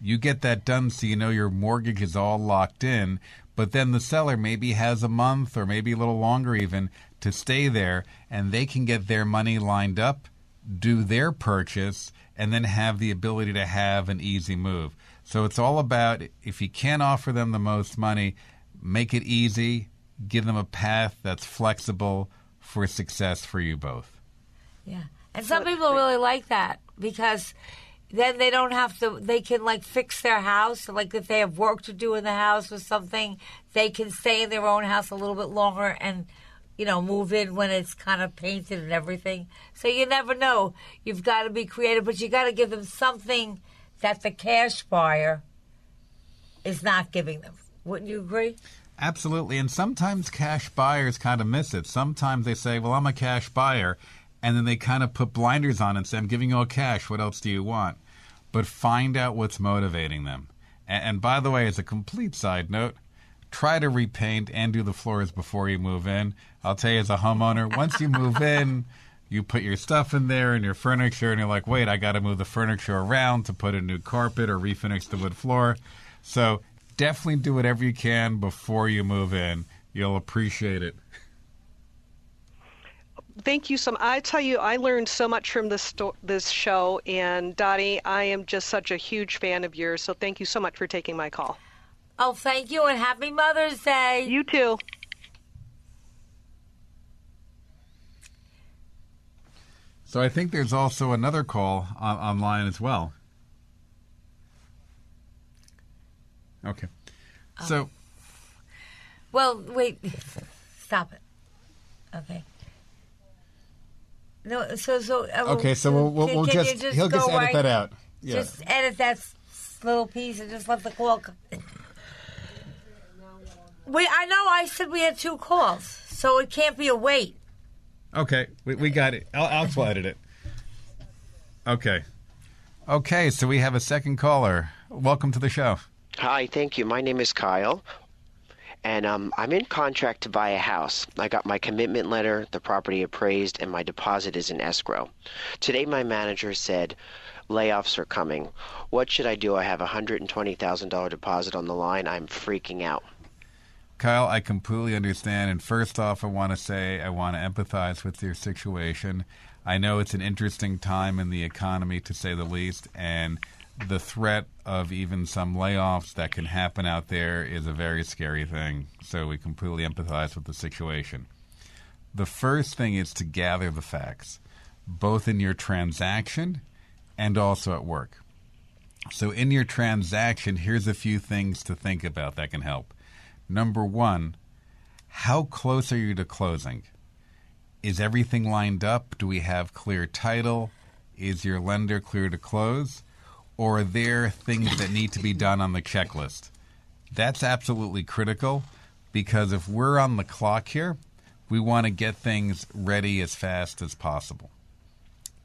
you 0.00 0.18
get 0.18 0.40
that 0.42 0.64
done 0.64 0.90
so 0.90 1.06
you 1.06 1.16
know 1.16 1.30
your 1.30 1.50
mortgage 1.50 2.02
is 2.02 2.16
all 2.16 2.38
locked 2.38 2.82
in, 2.82 3.20
but 3.56 3.72
then 3.72 3.92
the 3.92 4.00
seller 4.00 4.36
maybe 4.36 4.72
has 4.72 5.02
a 5.02 5.08
month 5.08 5.56
or 5.56 5.66
maybe 5.66 5.92
a 5.92 5.96
little 5.96 6.18
longer 6.18 6.54
even 6.54 6.90
to 7.20 7.30
stay 7.30 7.68
there 7.68 8.04
and 8.30 8.50
they 8.50 8.64
can 8.64 8.84
get 8.84 9.06
their 9.06 9.24
money 9.24 9.58
lined 9.58 9.98
up, 9.98 10.28
do 10.78 11.04
their 11.04 11.32
purchase, 11.32 12.12
and 12.36 12.52
then 12.52 12.64
have 12.64 12.98
the 12.98 13.10
ability 13.10 13.52
to 13.52 13.66
have 13.66 14.08
an 14.08 14.20
easy 14.20 14.56
move. 14.56 14.96
So 15.24 15.44
it's 15.44 15.58
all 15.58 15.78
about 15.78 16.22
if 16.42 16.62
you 16.62 16.68
can't 16.68 17.02
offer 17.02 17.32
them 17.32 17.52
the 17.52 17.58
most 17.58 17.98
money, 17.98 18.34
make 18.82 19.12
it 19.12 19.22
easy, 19.24 19.88
give 20.26 20.46
them 20.46 20.56
a 20.56 20.64
path 20.64 21.16
that's 21.22 21.44
flexible 21.44 22.30
for 22.58 22.86
success 22.86 23.44
for 23.44 23.60
you 23.60 23.76
both. 23.76 24.20
Yeah. 24.84 25.04
And 25.34 25.44
some 25.44 25.64
people 25.64 25.92
really 25.92 26.16
like 26.16 26.48
that 26.48 26.80
because 26.98 27.54
then 28.12 28.38
they 28.38 28.50
don't 28.50 28.72
have 28.72 28.98
to 29.00 29.18
they 29.20 29.40
can 29.40 29.64
like 29.64 29.84
fix 29.84 30.20
their 30.22 30.40
house. 30.40 30.88
Like 30.88 31.14
if 31.14 31.26
they 31.26 31.40
have 31.40 31.58
work 31.58 31.82
to 31.82 31.92
do 31.92 32.14
in 32.14 32.24
the 32.24 32.32
house 32.32 32.72
or 32.72 32.78
something 32.78 33.38
they 33.72 33.90
can 33.90 34.10
stay 34.10 34.42
in 34.42 34.50
their 34.50 34.66
own 34.66 34.84
house 34.84 35.10
a 35.10 35.14
little 35.14 35.34
bit 35.34 35.48
longer 35.48 35.96
and 36.00 36.26
you 36.76 36.84
know 36.84 37.00
move 37.00 37.32
in 37.32 37.54
when 37.54 37.70
it's 37.70 37.94
kind 37.94 38.20
of 38.22 38.34
painted 38.36 38.80
and 38.80 38.92
everything. 38.92 39.46
So 39.74 39.88
you 39.88 40.06
never 40.06 40.34
know. 40.34 40.74
You've 41.04 41.22
got 41.22 41.44
to 41.44 41.50
be 41.50 41.64
creative 41.64 42.04
but 42.04 42.20
you 42.20 42.28
got 42.28 42.44
to 42.44 42.52
give 42.52 42.70
them 42.70 42.84
something 42.84 43.60
that 44.00 44.22
the 44.22 44.30
cash 44.30 44.82
buyer 44.82 45.42
is 46.64 46.82
not 46.82 47.12
giving 47.12 47.40
them. 47.42 47.54
Wouldn't 47.84 48.10
you 48.10 48.20
agree? 48.20 48.56
Absolutely 48.98 49.56
and 49.56 49.70
sometimes 49.70 50.30
cash 50.30 50.68
buyers 50.70 51.16
kind 51.16 51.40
of 51.40 51.46
miss 51.46 51.74
it. 51.74 51.86
Sometimes 51.86 52.44
they 52.44 52.54
say 52.54 52.80
well 52.80 52.92
i'm 52.92 53.06
a 53.06 53.12
cash 53.12 53.48
buyer 53.50 53.98
and 54.42 54.56
then 54.56 54.64
they 54.64 54.76
kind 54.76 55.02
of 55.02 55.14
put 55.14 55.32
blinders 55.32 55.80
on 55.80 55.96
and 55.96 56.06
say, 56.06 56.18
I'm 56.18 56.26
giving 56.26 56.50
you 56.50 56.56
all 56.56 56.66
cash. 56.66 57.10
What 57.10 57.20
else 57.20 57.40
do 57.40 57.50
you 57.50 57.62
want? 57.62 57.98
But 58.52 58.66
find 58.66 59.16
out 59.16 59.36
what's 59.36 59.60
motivating 59.60 60.24
them. 60.24 60.48
And, 60.88 61.04
and 61.04 61.20
by 61.20 61.40
the 61.40 61.50
way, 61.50 61.66
as 61.66 61.78
a 61.78 61.82
complete 61.82 62.34
side 62.34 62.70
note, 62.70 62.94
try 63.50 63.78
to 63.78 63.88
repaint 63.88 64.50
and 64.52 64.72
do 64.72 64.82
the 64.82 64.92
floors 64.92 65.30
before 65.30 65.68
you 65.68 65.78
move 65.78 66.06
in. 66.06 66.34
I'll 66.64 66.74
tell 66.74 66.90
you, 66.90 67.00
as 67.00 67.10
a 67.10 67.18
homeowner, 67.18 67.74
once 67.76 68.00
you 68.00 68.08
move 68.08 68.40
in, 68.42 68.86
you 69.28 69.42
put 69.42 69.62
your 69.62 69.76
stuff 69.76 70.14
in 70.14 70.28
there 70.28 70.54
and 70.54 70.64
your 70.64 70.74
furniture, 70.74 71.30
and 71.30 71.38
you're 71.38 71.48
like, 71.48 71.66
wait, 71.66 71.88
I 71.88 71.96
got 71.96 72.12
to 72.12 72.20
move 72.20 72.38
the 72.38 72.44
furniture 72.44 72.96
around 72.96 73.44
to 73.44 73.52
put 73.52 73.74
a 73.74 73.80
new 73.80 73.98
carpet 73.98 74.50
or 74.50 74.58
refinish 74.58 75.08
the 75.08 75.16
wood 75.16 75.36
floor. 75.36 75.76
So 76.22 76.62
definitely 76.96 77.36
do 77.36 77.54
whatever 77.54 77.84
you 77.84 77.94
can 77.94 78.38
before 78.38 78.88
you 78.88 79.04
move 79.04 79.32
in. 79.32 79.66
You'll 79.92 80.16
appreciate 80.16 80.82
it 80.82 80.96
thank 83.40 83.70
you 83.70 83.76
so 83.76 83.92
much. 83.92 84.00
I 84.02 84.20
tell 84.20 84.40
you, 84.40 84.58
I 84.58 84.76
learned 84.76 85.08
so 85.08 85.26
much 85.28 85.50
from 85.50 85.68
this 85.68 85.82
sto- 85.82 86.14
this 86.22 86.48
show, 86.48 87.00
and 87.06 87.56
Dottie, 87.56 88.00
I 88.04 88.24
am 88.24 88.46
just 88.46 88.68
such 88.68 88.90
a 88.90 88.96
huge 88.96 89.38
fan 89.38 89.64
of 89.64 89.74
yours. 89.74 90.02
So 90.02 90.14
thank 90.14 90.40
you 90.40 90.46
so 90.46 90.60
much 90.60 90.76
for 90.76 90.86
taking 90.86 91.16
my 91.16 91.30
call. 91.30 91.58
Oh, 92.18 92.34
thank 92.34 92.70
you, 92.70 92.84
and 92.84 92.98
happy 92.98 93.30
Mother's 93.30 93.82
Day. 93.82 94.26
You 94.28 94.44
too. 94.44 94.78
So 100.04 100.20
I 100.20 100.28
think 100.28 100.50
there's 100.50 100.72
also 100.72 101.12
another 101.12 101.44
call 101.44 101.86
on- 101.96 102.18
online 102.18 102.66
as 102.66 102.80
well. 102.80 103.12
Okay. 106.64 106.88
So. 107.64 107.82
Oh. 107.82 107.90
Well, 109.32 109.62
wait. 109.68 109.98
Stop 110.80 111.12
it. 111.12 111.20
Okay. 112.14 112.42
No, 114.44 114.74
so 114.76 115.00
so. 115.00 115.26
Uh, 115.26 115.54
okay, 115.54 115.74
so 115.74 115.92
we'll, 115.92 116.10
we'll, 116.10 116.26
can, 116.26 116.36
we'll 116.36 116.46
can 116.46 116.64
just, 116.64 116.80
just, 116.80 116.96
he'll 116.96 117.08
just 117.08 117.28
edit 117.28 117.40
right, 117.40 117.52
that 117.54 117.66
out. 117.66 117.92
Yeah. 118.22 118.36
Just 118.36 118.62
edit 118.66 118.98
that 118.98 119.20
little 119.82 120.06
piece 120.06 120.40
and 120.40 120.50
just 120.50 120.68
let 120.68 120.82
the 120.82 120.90
call. 120.90 121.18
Come. 121.18 121.36
We, 123.86 124.08
I 124.10 124.26
know. 124.26 124.46
I 124.48 124.66
said 124.66 124.90
we 124.90 125.00
had 125.00 125.18
two 125.18 125.36
calls, 125.36 125.84
so 125.84 126.38
it 126.38 126.50
can't 126.50 126.76
be 126.76 126.88
a 126.88 126.96
wait. 126.96 127.36
Okay, 128.14 128.48
we, 128.64 128.74
we 128.74 128.90
got 128.90 129.14
it. 129.14 129.28
I'll, 129.34 129.68
I'll 129.76 129.84
edit 129.84 130.06
it. 130.06 130.16
Okay. 131.66 132.02
Okay, 132.88 133.30
so 133.30 133.46
we 133.46 133.58
have 133.58 133.74
a 133.74 133.80
second 133.80 134.16
caller. 134.16 134.70
Welcome 134.88 135.30
to 135.32 135.38
the 135.38 135.48
show. 135.48 135.78
Hi, 136.18 136.46
thank 136.46 136.76
you. 136.76 136.84
My 136.84 137.00
name 137.00 137.20
is 137.20 137.32
Kyle. 137.32 137.84
And 138.84 139.04
um, 139.04 139.32
I'm 139.36 139.52
in 139.52 139.64
contract 139.66 140.22
to 140.22 140.28
buy 140.28 140.50
a 140.50 140.58
house. 140.58 141.06
I 141.18 141.28
got 141.28 141.46
my 141.46 141.58
commitment 141.58 142.08
letter, 142.08 142.46
the 142.50 142.60
property 142.60 143.02
appraised, 143.02 143.60
and 143.60 143.70
my 143.70 143.82
deposit 143.82 144.36
is 144.36 144.50
in 144.50 144.60
escrow. 144.60 145.10
Today, 145.60 145.84
my 145.84 146.02
manager 146.02 146.54
said 146.54 146.96
layoffs 147.48 147.98
are 147.98 148.04
coming. 148.04 148.48
What 148.90 149.10
should 149.10 149.26
I 149.26 149.34
do? 149.34 149.56
I 149.56 149.64
have 149.64 149.80
a 149.80 149.86
$120,000 149.86 151.10
deposit 151.10 151.54
on 151.54 151.66
the 151.66 151.74
line. 151.74 152.08
I'm 152.08 152.26
freaking 152.26 152.82
out. 152.82 153.04
Kyle, 153.98 154.28
I 154.28 154.40
completely 154.40 154.96
understand. 154.96 155.50
And 155.50 155.62
first 155.62 155.98
off, 155.98 156.24
I 156.24 156.28
want 156.28 156.52
to 156.52 156.56
say 156.56 157.02
I 157.02 157.10
want 157.10 157.36
to 157.36 157.40
empathize 157.40 158.02
with 158.02 158.22
your 158.22 158.34
situation. 158.34 159.26
I 159.66 159.76
know 159.76 159.98
it's 159.98 160.14
an 160.14 160.22
interesting 160.22 160.78
time 160.78 161.18
in 161.18 161.28
the 161.28 161.44
economy, 161.44 162.00
to 162.00 162.14
say 162.14 162.34
the 162.34 162.44
least, 162.44 162.88
and 162.94 163.38
the 163.88 163.98
threat 163.98 164.46
of 164.64 164.92
even 164.92 165.26
some 165.26 165.54
layoffs 165.54 166.14
that 166.14 166.32
can 166.32 166.44
happen 166.44 166.86
out 166.86 167.08
there 167.08 167.44
is 167.44 167.66
a 167.66 167.72
very 167.72 168.04
scary 168.04 168.44
thing. 168.44 168.86
So 169.02 169.26
we 169.26 169.38
completely 169.38 169.86
empathize 169.86 170.34
with 170.34 170.44
the 170.44 170.54
situation. 170.54 171.26
The 172.14 172.26
first 172.26 172.74
thing 172.74 172.94
is 172.94 173.14
to 173.14 173.24
gather 173.24 173.70
the 173.70 173.82
facts, 173.82 174.40
both 174.86 175.28
in 175.28 175.40
your 175.40 175.54
transaction 175.54 176.60
and 177.16 177.38
also 177.38 177.74
at 177.74 177.84
work. 177.84 178.18
So, 179.12 179.30
in 179.30 179.50
your 179.50 179.64
transaction, 179.64 180.56
here's 180.56 180.86
a 180.86 180.94
few 180.94 181.18
things 181.18 181.62
to 181.64 181.74
think 181.74 182.04
about 182.04 182.36
that 182.36 182.50
can 182.50 182.60
help. 182.60 182.92
Number 183.48 183.84
one, 183.84 184.36
how 185.08 185.44
close 185.44 185.90
are 185.90 185.96
you 185.96 186.14
to 186.16 186.24
closing? 186.24 186.82
Is 187.82 187.98
everything 187.98 188.50
lined 188.50 188.84
up? 188.84 189.16
Do 189.16 189.26
we 189.26 189.40
have 189.40 189.72
clear 189.72 190.06
title? 190.06 190.70
Is 191.16 191.44
your 191.44 191.60
lender 191.60 191.98
clear 191.98 192.28
to 192.28 192.36
close? 192.36 193.02
Or 193.60 193.84
there 193.84 194.30
things 194.30 194.78
that 194.78 194.90
need 194.90 195.12
to 195.12 195.18
be 195.18 195.34
done 195.34 195.60
on 195.60 195.74
the 195.74 195.82
checklist? 195.82 196.48
That's 197.12 197.42
absolutely 197.42 198.04
critical 198.04 198.62
because 199.12 199.52
if 199.52 199.68
we're 199.68 199.98
on 199.98 200.16
the 200.16 200.24
clock 200.24 200.68
here, 200.68 200.96
we 201.50 201.60
want 201.60 201.84
to 201.84 201.90
get 201.90 202.16
things 202.16 202.66
ready 202.72 203.20
as 203.20 203.34
fast 203.34 203.82
as 203.82 203.94
possible. 203.94 204.48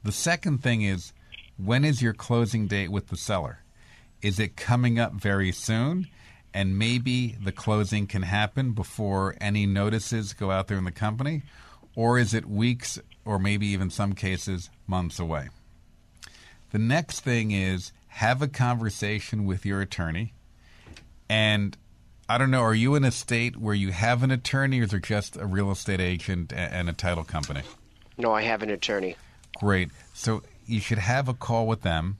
The 0.02 0.12
second 0.12 0.62
thing 0.62 0.80
is 0.80 1.12
when 1.58 1.84
is 1.84 2.00
your 2.00 2.14
closing 2.14 2.68
date 2.68 2.90
with 2.90 3.08
the 3.08 3.18
seller? 3.18 3.58
Is 4.22 4.40
it 4.40 4.56
coming 4.56 4.98
up 4.98 5.12
very 5.12 5.52
soon? 5.52 6.08
and 6.54 6.78
maybe 6.78 7.36
the 7.44 7.52
closing 7.52 8.06
can 8.06 8.22
happen 8.22 8.72
before 8.72 9.36
any 9.42 9.66
notices 9.66 10.32
go 10.32 10.50
out 10.50 10.68
there 10.68 10.78
in 10.78 10.84
the 10.84 10.90
company? 10.90 11.42
Or 11.94 12.18
is 12.18 12.32
it 12.32 12.46
weeks 12.46 12.98
or 13.26 13.38
maybe 13.38 13.66
even 13.66 13.90
some 13.90 14.14
cases 14.14 14.70
months 14.86 15.18
away? 15.18 15.50
The 16.72 16.78
next 16.78 17.20
thing 17.20 17.50
is 17.50 17.92
have 18.16 18.40
a 18.40 18.48
conversation 18.48 19.44
with 19.44 19.66
your 19.66 19.82
attorney. 19.82 20.32
And 21.28 21.76
I 22.30 22.38
don't 22.38 22.50
know, 22.50 22.62
are 22.62 22.74
you 22.74 22.94
in 22.94 23.04
a 23.04 23.10
state 23.10 23.58
where 23.58 23.74
you 23.74 23.92
have 23.92 24.22
an 24.22 24.30
attorney 24.30 24.80
or 24.80 24.84
is 24.84 24.94
it 24.94 25.02
just 25.02 25.36
a 25.36 25.44
real 25.44 25.70
estate 25.70 26.00
agent 26.00 26.50
and 26.50 26.88
a 26.88 26.94
title 26.94 27.24
company? 27.24 27.60
No, 28.16 28.32
I 28.32 28.40
have 28.40 28.62
an 28.62 28.70
attorney. 28.70 29.16
Great. 29.60 29.90
So 30.14 30.42
you 30.64 30.80
should 30.80 30.96
have 30.96 31.28
a 31.28 31.34
call 31.34 31.66
with 31.66 31.82
them 31.82 32.16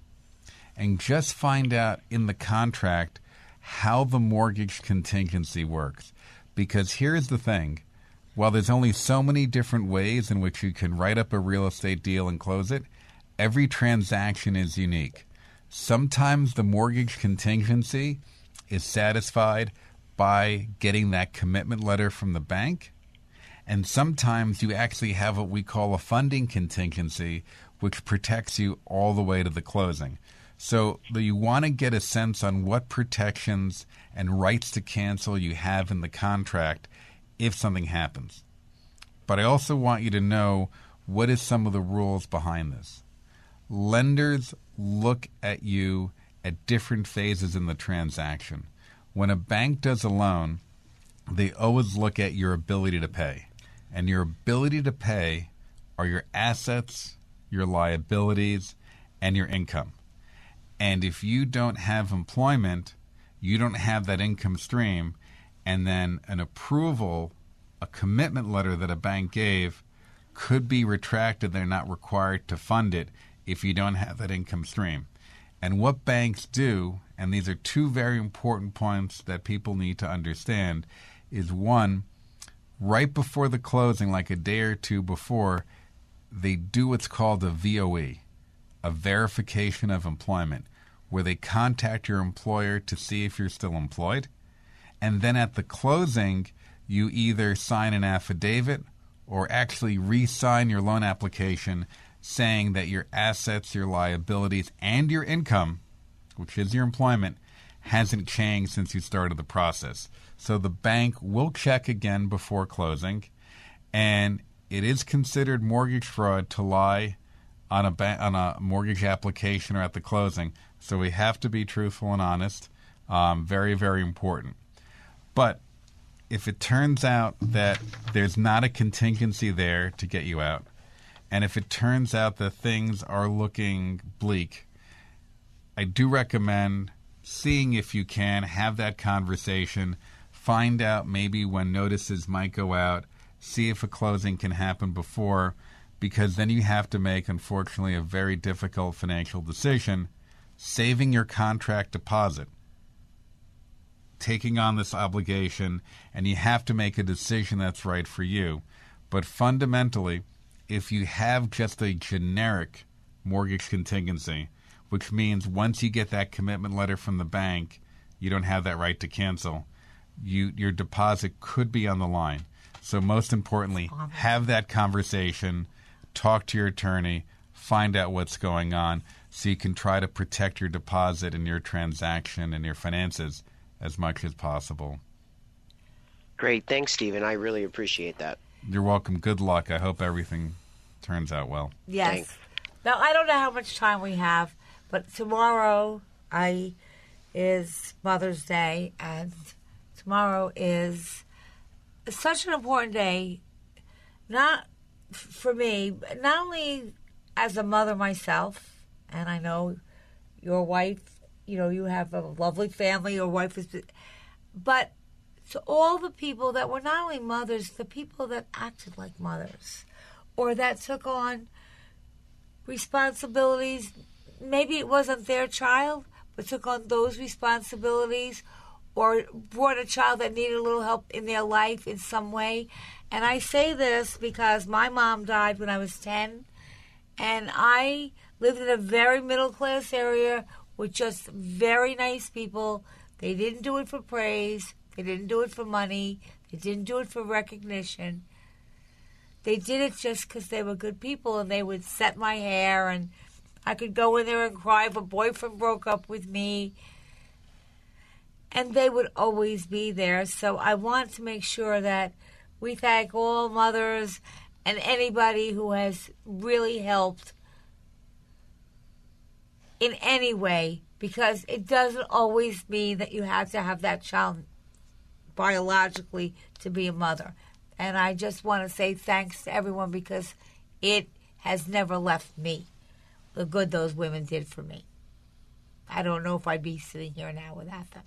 and 0.77 1.01
just 1.01 1.33
find 1.33 1.73
out 1.73 2.01
in 2.11 2.27
the 2.27 2.35
contract 2.35 3.19
how 3.61 4.05
the 4.05 4.21
mortgage 4.21 4.83
contingency 4.83 5.65
works. 5.65 6.13
Because 6.55 6.93
here's 6.93 7.29
the 7.29 7.39
thing 7.39 7.81
while 8.35 8.51
there's 8.51 8.69
only 8.69 8.93
so 8.93 9.23
many 9.23 9.47
different 9.47 9.87
ways 9.87 10.31
in 10.31 10.43
which 10.43 10.63
you 10.63 10.75
can 10.75 10.95
write 10.95 11.17
up 11.17 11.33
a 11.33 11.39
real 11.39 11.67
estate 11.67 12.03
deal 12.03 12.29
and 12.29 12.39
close 12.39 12.71
it, 12.71 12.83
every 13.39 13.67
transaction 13.67 14.57
is 14.57 14.77
unique. 14.77 15.27
Sometimes 15.69 16.55
the 16.55 16.63
mortgage 16.63 17.19
contingency 17.19 18.21
is 18.69 18.85
satisfied 18.85 19.73
by 20.17 20.69
getting 20.79 21.11
that 21.11 21.33
commitment 21.33 21.83
letter 21.83 22.11
from 22.11 22.33
the 22.33 22.41
bank. 22.41 22.93
And 23.67 23.87
sometimes 23.87 24.63
you 24.63 24.73
actually 24.73 25.15
have 25.15 25.37
what 25.37 25.49
we 25.49 25.63
call 25.63 25.93
a 25.93 25.99
funding 25.99 26.47
contingency, 26.47 27.45
which 27.81 28.05
protects 28.05 28.59
you 28.59 28.79
all 28.87 29.13
the 29.13 29.23
way 29.23 29.43
to 29.43 29.51
the 29.51 29.63
closing. 29.63 30.19
So 30.57 31.01
you 31.13 31.37
want 31.37 31.65
to 31.65 31.71
get 31.71 31.93
a 31.93 32.01
sense 32.01 32.43
on 32.43 32.65
what 32.65 32.89
protections 32.89 33.87
and 34.15 34.41
rights 34.41 34.71
to 34.73 34.81
cancel 34.81 35.37
you 35.37 35.55
have 35.55 35.91
in 35.91 36.01
the 36.01 36.09
contract 36.09 36.89
if 37.39 37.55
something 37.55 37.87
happens. 37.87 38.45
But 39.27 39.41
I 39.41 39.43
also 39.43 39.77
want 39.77 40.03
you 40.03 40.11
to 40.11 40.21
know 40.21 40.71
what 41.05 41.29
is 41.29 41.43
some 41.43 41.67
of 41.67 41.73
the 41.73 41.81
rules 41.81 42.25
behind 42.27 42.73
this. 42.73 43.03
Lenders 43.69 44.55
look 44.79 45.29
at 45.43 45.63
you 45.63 46.13
at 46.45 46.67
different 46.67 47.07
phases 47.07 47.57
in 47.57 47.67
the 47.67 47.75
transaction. 47.75 48.67
When 49.13 49.31
a 49.31 49.37
bank 49.37 49.81
does 49.81 50.05
a 50.05 50.09
loan, 50.09 50.61
they 51.31 51.53
always 51.53 51.97
look 51.97 52.19
at 52.19 52.35
your 52.35 52.53
ability 52.53 53.01
to 53.01 53.09
pay. 53.09 53.47
And 53.93 54.09
your 54.09 54.23
ability 54.23 54.83
to 54.83 54.93
pay 54.93 55.51
are 55.99 56.07
your 56.07 56.25
assets, 56.33 57.17
your 57.51 57.67
liabilities, 57.67 58.77
and 59.21 59.37
your 59.37 59.47
income. 59.47 59.93
And 60.79 61.03
if 61.03 61.25
you 61.25 61.45
don't 61.45 61.79
have 61.79 62.13
employment, 62.13 62.95
you 63.41 63.59
don't 63.59 63.75
have 63.75 64.07
that 64.07 64.21
income 64.21 64.59
stream, 64.59 65.15
and 65.65 65.87
then 65.87 66.21
an 66.29 66.39
approval, 66.39 67.33
a 67.81 67.87
commitment 67.87 68.51
letter 68.51 68.77
that 68.77 68.91
a 68.91 68.97
bank 68.97 69.33
gave 69.33 69.83
could 70.35 70.69
be 70.69 70.85
retracted. 70.85 71.53
They're 71.53 71.67
not 71.67 71.89
required 71.89 72.47
to 72.49 72.57
fund 72.57 72.95
it 72.95 73.09
if 73.47 73.65
you 73.65 73.73
don't 73.73 73.95
have 73.95 74.19
that 74.19 74.31
income 74.31 74.65
stream. 74.65 75.07
And 75.63 75.79
what 75.79 76.05
banks 76.05 76.47
do, 76.47 77.01
and 77.17 77.33
these 77.33 77.49
are 77.49 77.55
two 77.55 77.89
very 77.89 78.19
important 78.19 78.75
points 78.75 79.23
that 79.23 79.45
people 79.45 79.75
need 79.75 79.99
to 79.99 80.09
understand, 80.09 80.87
is 81.31 81.53
one, 81.53 82.05
right 82.79 83.13
before 83.13 83.49
the 83.49 83.59
closing, 83.59 84.11
like 84.11 84.31
a 84.31 84.37
day 84.37 84.61
or 84.61 84.75
two 84.75 85.03
before, 85.03 85.65
they 86.31 86.57
do 86.57 86.89
what's 86.89 87.09
called 87.09 87.43
a 87.43 87.51
VOE 87.51 88.17
a 88.87 88.91
verification 88.91 89.91
of 89.91 90.07
employment, 90.07 90.65
where 91.09 91.25
they 91.25 91.35
contact 91.35 92.09
your 92.09 92.21
employer 92.21 92.79
to 92.79 92.95
see 92.97 93.25
if 93.25 93.37
you're 93.37 93.49
still 93.49 93.75
employed. 93.75 94.29
And 95.03 95.23
then 95.23 95.35
at 95.35 95.55
the 95.55 95.65
closing, 95.65 96.47
you 96.87 97.11
either 97.13 97.57
sign 97.57 97.95
an 97.95 98.05
affidavit 98.05 98.85
or 99.27 99.51
actually 99.51 99.99
re 99.99 100.25
sign 100.25 100.71
your 100.71 100.81
loan 100.81 101.03
application 101.03 101.85
saying 102.27 102.73
that 102.73 102.89
your 102.89 103.07
assets, 103.13 103.73
your 103.75 103.87
liabilities, 103.87 104.73
and 104.83 105.13
your 105.13 105.23
income, 105.23 105.81
which 106.37 106.59
is 106.59 106.75
your 106.75 106.83
employment, 106.83 107.39
hasn't 107.81 108.27
changed 108.27 108.73
since 108.73 108.95
you 108.95 109.01
started 109.01 109.39
the 109.39 109.45
process. 109.45 110.09
So 110.37 110.59
the 110.59 110.69
bank 110.69 111.15
will 111.23 111.53
check 111.53 111.89
again 111.89 112.27
before 112.27 112.67
closing, 112.67 113.25
and 113.93 114.43
it 114.69 114.83
is 114.83 115.05
considered 115.05 115.63
mortgage 115.63 116.05
fraud 116.05 116.51
to 116.51 116.63
lie 116.63 117.17
on 117.71 117.87
a 117.87 117.93
ba- 117.93 118.19
on 118.21 118.35
a 118.35 118.57
mortgage 118.61 119.05
application 119.05 119.77
or 119.77 119.83
at 119.83 119.93
the 119.93 120.01
closing. 120.01 120.53
So 120.81 120.99
we 120.99 121.11
have 121.11 121.39
to 121.41 121.49
be 121.49 121.65
truthful 121.65 122.13
and 122.13 122.21
honest. 122.21 122.69
Um, 123.09 123.47
very 123.47 123.75
very 123.75 124.03
important. 124.03 124.57
But 125.37 125.61
if 126.29 126.49
it 126.49 126.59
turns 126.59 127.05
out 127.05 127.37
that 127.41 127.79
there's 128.13 128.37
not 128.37 128.65
a 128.65 128.69
contingency 128.69 129.53
there 129.53 129.93
to 129.99 130.07
get 130.07 130.25
you 130.25 130.41
out, 130.41 130.67
and 131.31 131.45
if 131.45 131.57
it 131.57 131.71
turns 131.71 132.15
out 132.15 132.37
that 132.37 132.53
things 132.53 133.03
are 133.03 133.29
looking 133.29 134.01
bleak, 134.19 134.67
I 135.77 135.85
do 135.85 136.09
recommend 136.09 136.93
seeing 137.23 137.73
if 137.73 137.95
you 137.95 138.05
can 138.05 138.45
have 138.45 138.77
that 138.77 138.97
conversation, 138.97 139.97
find 140.31 140.81
out 140.81 141.09
maybe 141.09 141.45
when 141.45 141.73
notices 141.73 142.29
might 142.29 142.53
go 142.53 142.75
out, 142.75 143.05
see 143.41 143.69
if 143.69 143.83
a 143.83 143.89
closing 143.89 144.37
can 144.37 144.53
happen 144.53 144.93
before 144.93 145.55
because 145.99 146.37
then 146.37 146.51
you 146.51 146.63
have 146.63 146.89
to 146.91 146.99
make, 146.99 147.29
unfortunately, 147.29 147.95
a 147.95 148.01
very 148.01 148.37
difficult 148.37 148.95
financial 148.95 149.41
decision 149.41 150.09
saving 150.57 151.13
your 151.13 151.25
contract 151.25 151.93
deposit, 151.93 152.49
taking 154.19 154.59
on 154.59 154.77
this 154.77 154.95
obligation, 154.95 155.83
and 156.15 156.27
you 156.27 156.35
have 156.35 156.65
to 156.65 156.73
make 156.73 156.97
a 156.97 157.03
decision 157.03 157.59
that's 157.59 157.85
right 157.85 158.09
for 158.09 158.23
you. 158.23 158.63
But 159.11 159.25
fundamentally, 159.25 160.23
if 160.69 160.91
you 160.91 161.07
have 161.07 161.51
just 161.51 161.83
a 161.83 161.95
generic 161.95 162.85
mortgage 163.25 163.69
contingency, 163.69 164.49
which 164.89 165.13
means 165.13 165.47
once 165.47 165.83
you 165.83 165.91
get 165.91 166.11
that 166.11 166.33
commitment 166.33 166.75
letter 166.75 166.97
from 166.97 167.19
the 167.19 167.25
bank, 167.25 167.81
you 168.19 168.31
don't 168.31 168.45
have 168.45 168.65
that 168.65 168.79
right 168.79 168.99
to 169.01 169.09
cancel. 169.09 169.67
You, 170.23 170.53
your 170.57 170.73
deposit 170.73 171.41
could 171.41 171.71
be 171.71 171.87
on 171.87 171.99
the 171.99 172.07
line. 172.07 172.47
So, 172.81 173.01
most 173.01 173.33
importantly, 173.33 173.91
have 174.13 174.47
that 174.47 174.69
conversation 174.69 175.67
talk 176.15 176.47
to 176.47 176.59
your 176.59 176.69
attorney, 176.69 177.25
find 177.53 177.97
out 177.97 178.13
what's 178.13 178.37
going 178.37 178.73
on 178.73 179.03
so 179.29 179.49
you 179.49 179.57
can 179.57 179.75
try 179.75 180.01
to 180.01 180.09
protect 180.09 180.61
your 180.61 180.69
deposit 180.69 181.35
and 181.35 181.47
your 181.47 181.61
transaction 181.61 182.55
and 182.55 182.65
your 182.65 182.75
finances 182.75 183.43
as 183.81 183.99
much 183.99 184.25
as 184.25 184.35
possible. 184.35 184.99
Great. 186.37 186.65
Thanks, 186.67 186.93
Steven. 186.93 187.23
I 187.23 187.33
really 187.33 187.65
appreciate 187.65 188.19
that. 188.19 188.39
You're 188.69 188.83
welcome. 188.83 189.19
Good 189.19 189.41
luck. 189.41 189.71
I 189.71 189.79
hope 189.79 190.03
everything 190.03 190.57
turns 191.01 191.31
out 191.31 191.49
well. 191.49 191.71
Yes. 191.87 192.11
Thanks. 192.11 192.39
Now, 192.85 192.99
I 192.99 193.13
don't 193.13 193.29
know 193.29 193.39
how 193.39 193.51
much 193.51 193.77
time 193.77 194.01
we 194.01 194.17
have, 194.17 194.55
but 194.91 195.13
tomorrow 195.15 196.03
I 196.33 196.75
is 197.33 197.95
Mother's 198.03 198.45
Day, 198.45 198.93
and 198.99 199.33
tomorrow 199.97 200.51
is 200.57 201.23
such 202.09 202.47
an 202.47 202.55
important 202.55 202.93
day, 202.93 203.41
not 204.29 204.67
for 205.13 205.55
me, 205.55 205.91
but 205.91 206.21
not 206.21 206.39
only 206.47 206.93
as 207.37 207.57
a 207.57 207.63
mother 207.63 207.95
myself, 207.95 208.83
and 209.13 209.29
I 209.29 209.39
know 209.39 209.77
your 210.41 210.65
wife, 210.65 211.21
you 211.47 211.57
know, 211.57 211.69
you 211.69 211.85
have 211.85 212.13
a 212.15 212.21
lovely 212.21 212.69
family, 212.69 213.15
your 213.15 213.29
wife 213.29 213.59
is, 213.59 213.69
but 214.55 214.91
to 215.51 215.63
all 215.67 215.99
the 215.99 216.11
people 216.11 216.53
that 216.53 216.69
were 216.69 216.81
not 216.81 217.05
only 217.05 217.19
mothers, 217.19 217.71
the 217.71 217.85
people 217.85 218.27
that 218.29 218.47
acted 218.55 218.99
like 218.99 219.19
mothers 219.21 219.85
or 220.37 220.55
that 220.55 220.81
took 220.81 221.07
on 221.07 221.49
responsibilities. 222.67 223.93
Maybe 224.41 224.79
it 224.79 224.89
wasn't 224.89 225.27
their 225.27 225.47
child, 225.47 226.05
but 226.35 226.47
took 226.47 226.67
on 226.67 226.89
those 226.89 227.19
responsibilities 227.19 228.43
or 228.95 229.25
brought 229.33 229.79
a 229.79 229.85
child 229.85 230.21
that 230.21 230.35
needed 230.35 230.57
a 230.57 230.63
little 230.63 230.83
help 230.83 231.05
in 231.11 231.27
their 231.27 231.43
life 231.43 231.87
in 231.87 231.99
some 231.99 232.33
way. 232.33 232.67
And 233.11 233.25
I 233.25 233.39
say 233.39 233.73
this 233.73 234.17
because 234.17 234.67
my 234.67 234.89
mom 234.89 235.25
died 235.25 235.59
when 235.59 235.69
I 235.69 235.79
was 235.79 235.99
10, 235.99 236.45
and 237.19 237.51
I 237.55 238.13
lived 238.41 238.61
in 238.61 238.69
a 238.69 238.77
very 238.77 239.21
middle 239.21 239.51
class 239.51 239.93
area 239.93 240.45
with 240.77 240.93
just 240.93 241.27
very 241.29 241.95
nice 241.95 242.29
people. 242.31 242.85
They 243.19 243.35
didn't 243.35 243.63
do 243.63 243.77
it 243.79 243.89
for 243.89 244.01
praise, 244.01 244.75
they 244.97 245.03
didn't 245.03 245.27
do 245.27 245.43
it 245.43 245.51
for 245.51 245.65
money, 245.65 246.19
they 246.51 246.59
didn't 246.59 246.85
do 246.85 246.99
it 246.99 247.09
for 247.09 247.23
recognition. 247.23 248.23
They 249.45 249.57
did 249.57 249.81
it 249.81 249.97
just 249.97 250.27
because 250.27 250.49
they 250.49 250.63
were 250.63 250.75
good 250.75 250.99
people 251.01 251.39
and 251.39 251.51
they 251.51 251.63
would 251.63 251.85
set 251.85 252.17
my 252.17 252.35
hair 252.37 252.89
and 252.89 253.11
I 253.65 253.75
could 253.75 253.95
go 253.95 254.17
in 254.17 254.27
there 254.27 254.45
and 254.45 254.57
cry 254.57 254.87
if 254.87 254.97
a 254.97 255.01
boyfriend 255.01 255.59
broke 255.59 255.87
up 255.87 256.09
with 256.09 256.29
me. 256.29 256.73
And 258.51 258.75
they 258.75 258.89
would 258.89 259.09
always 259.15 259.67
be 259.67 259.93
there. 259.93 260.25
So 260.25 260.57
I 260.57 260.75
want 260.75 261.11
to 261.13 261.23
make 261.23 261.45
sure 261.45 261.81
that 261.81 262.13
we 262.59 262.75
thank 262.75 263.15
all 263.15 263.49
mothers 263.49 264.21
and 264.65 264.79
anybody 264.79 265.53
who 265.53 265.73
has 265.73 266.11
really 266.25 266.79
helped 266.79 267.33
in 269.79 269.95
any 270.01 270.33
way 270.35 270.83
because 270.99 271.45
it 271.49 271.67
doesn't 271.67 272.07
always 272.11 272.65
mean 272.69 272.99
that 272.99 273.13
you 273.13 273.23
have 273.23 273.51
to 273.51 273.63
have 273.63 273.83
that 273.83 274.03
child 274.03 274.43
biologically 275.37 276.35
to 276.61 276.71
be 276.71 276.87
a 276.87 276.93
mother. 276.93 277.35
And 277.79 277.97
I 277.97 278.15
just 278.15 278.43
want 278.43 278.69
to 278.69 278.75
say 278.75 278.95
thanks 278.95 279.45
to 279.45 279.55
everyone 279.55 279.91
because 279.91 280.35
it 280.83 281.09
has 281.39 281.69
never 281.69 281.99
left 281.99 282.37
me 282.37 282.67
the 283.35 283.45
good 283.45 283.71
those 283.71 283.95
women 283.95 284.25
did 284.25 284.49
for 284.49 284.63
me. 284.63 284.85
I 285.89 286.03
don't 286.03 286.25
know 286.25 286.37
if 286.37 286.47
I'd 286.47 286.63
be 286.63 286.79
sitting 286.79 287.13
here 287.13 287.33
now 287.33 287.55
without 287.55 287.91
them. 287.93 288.03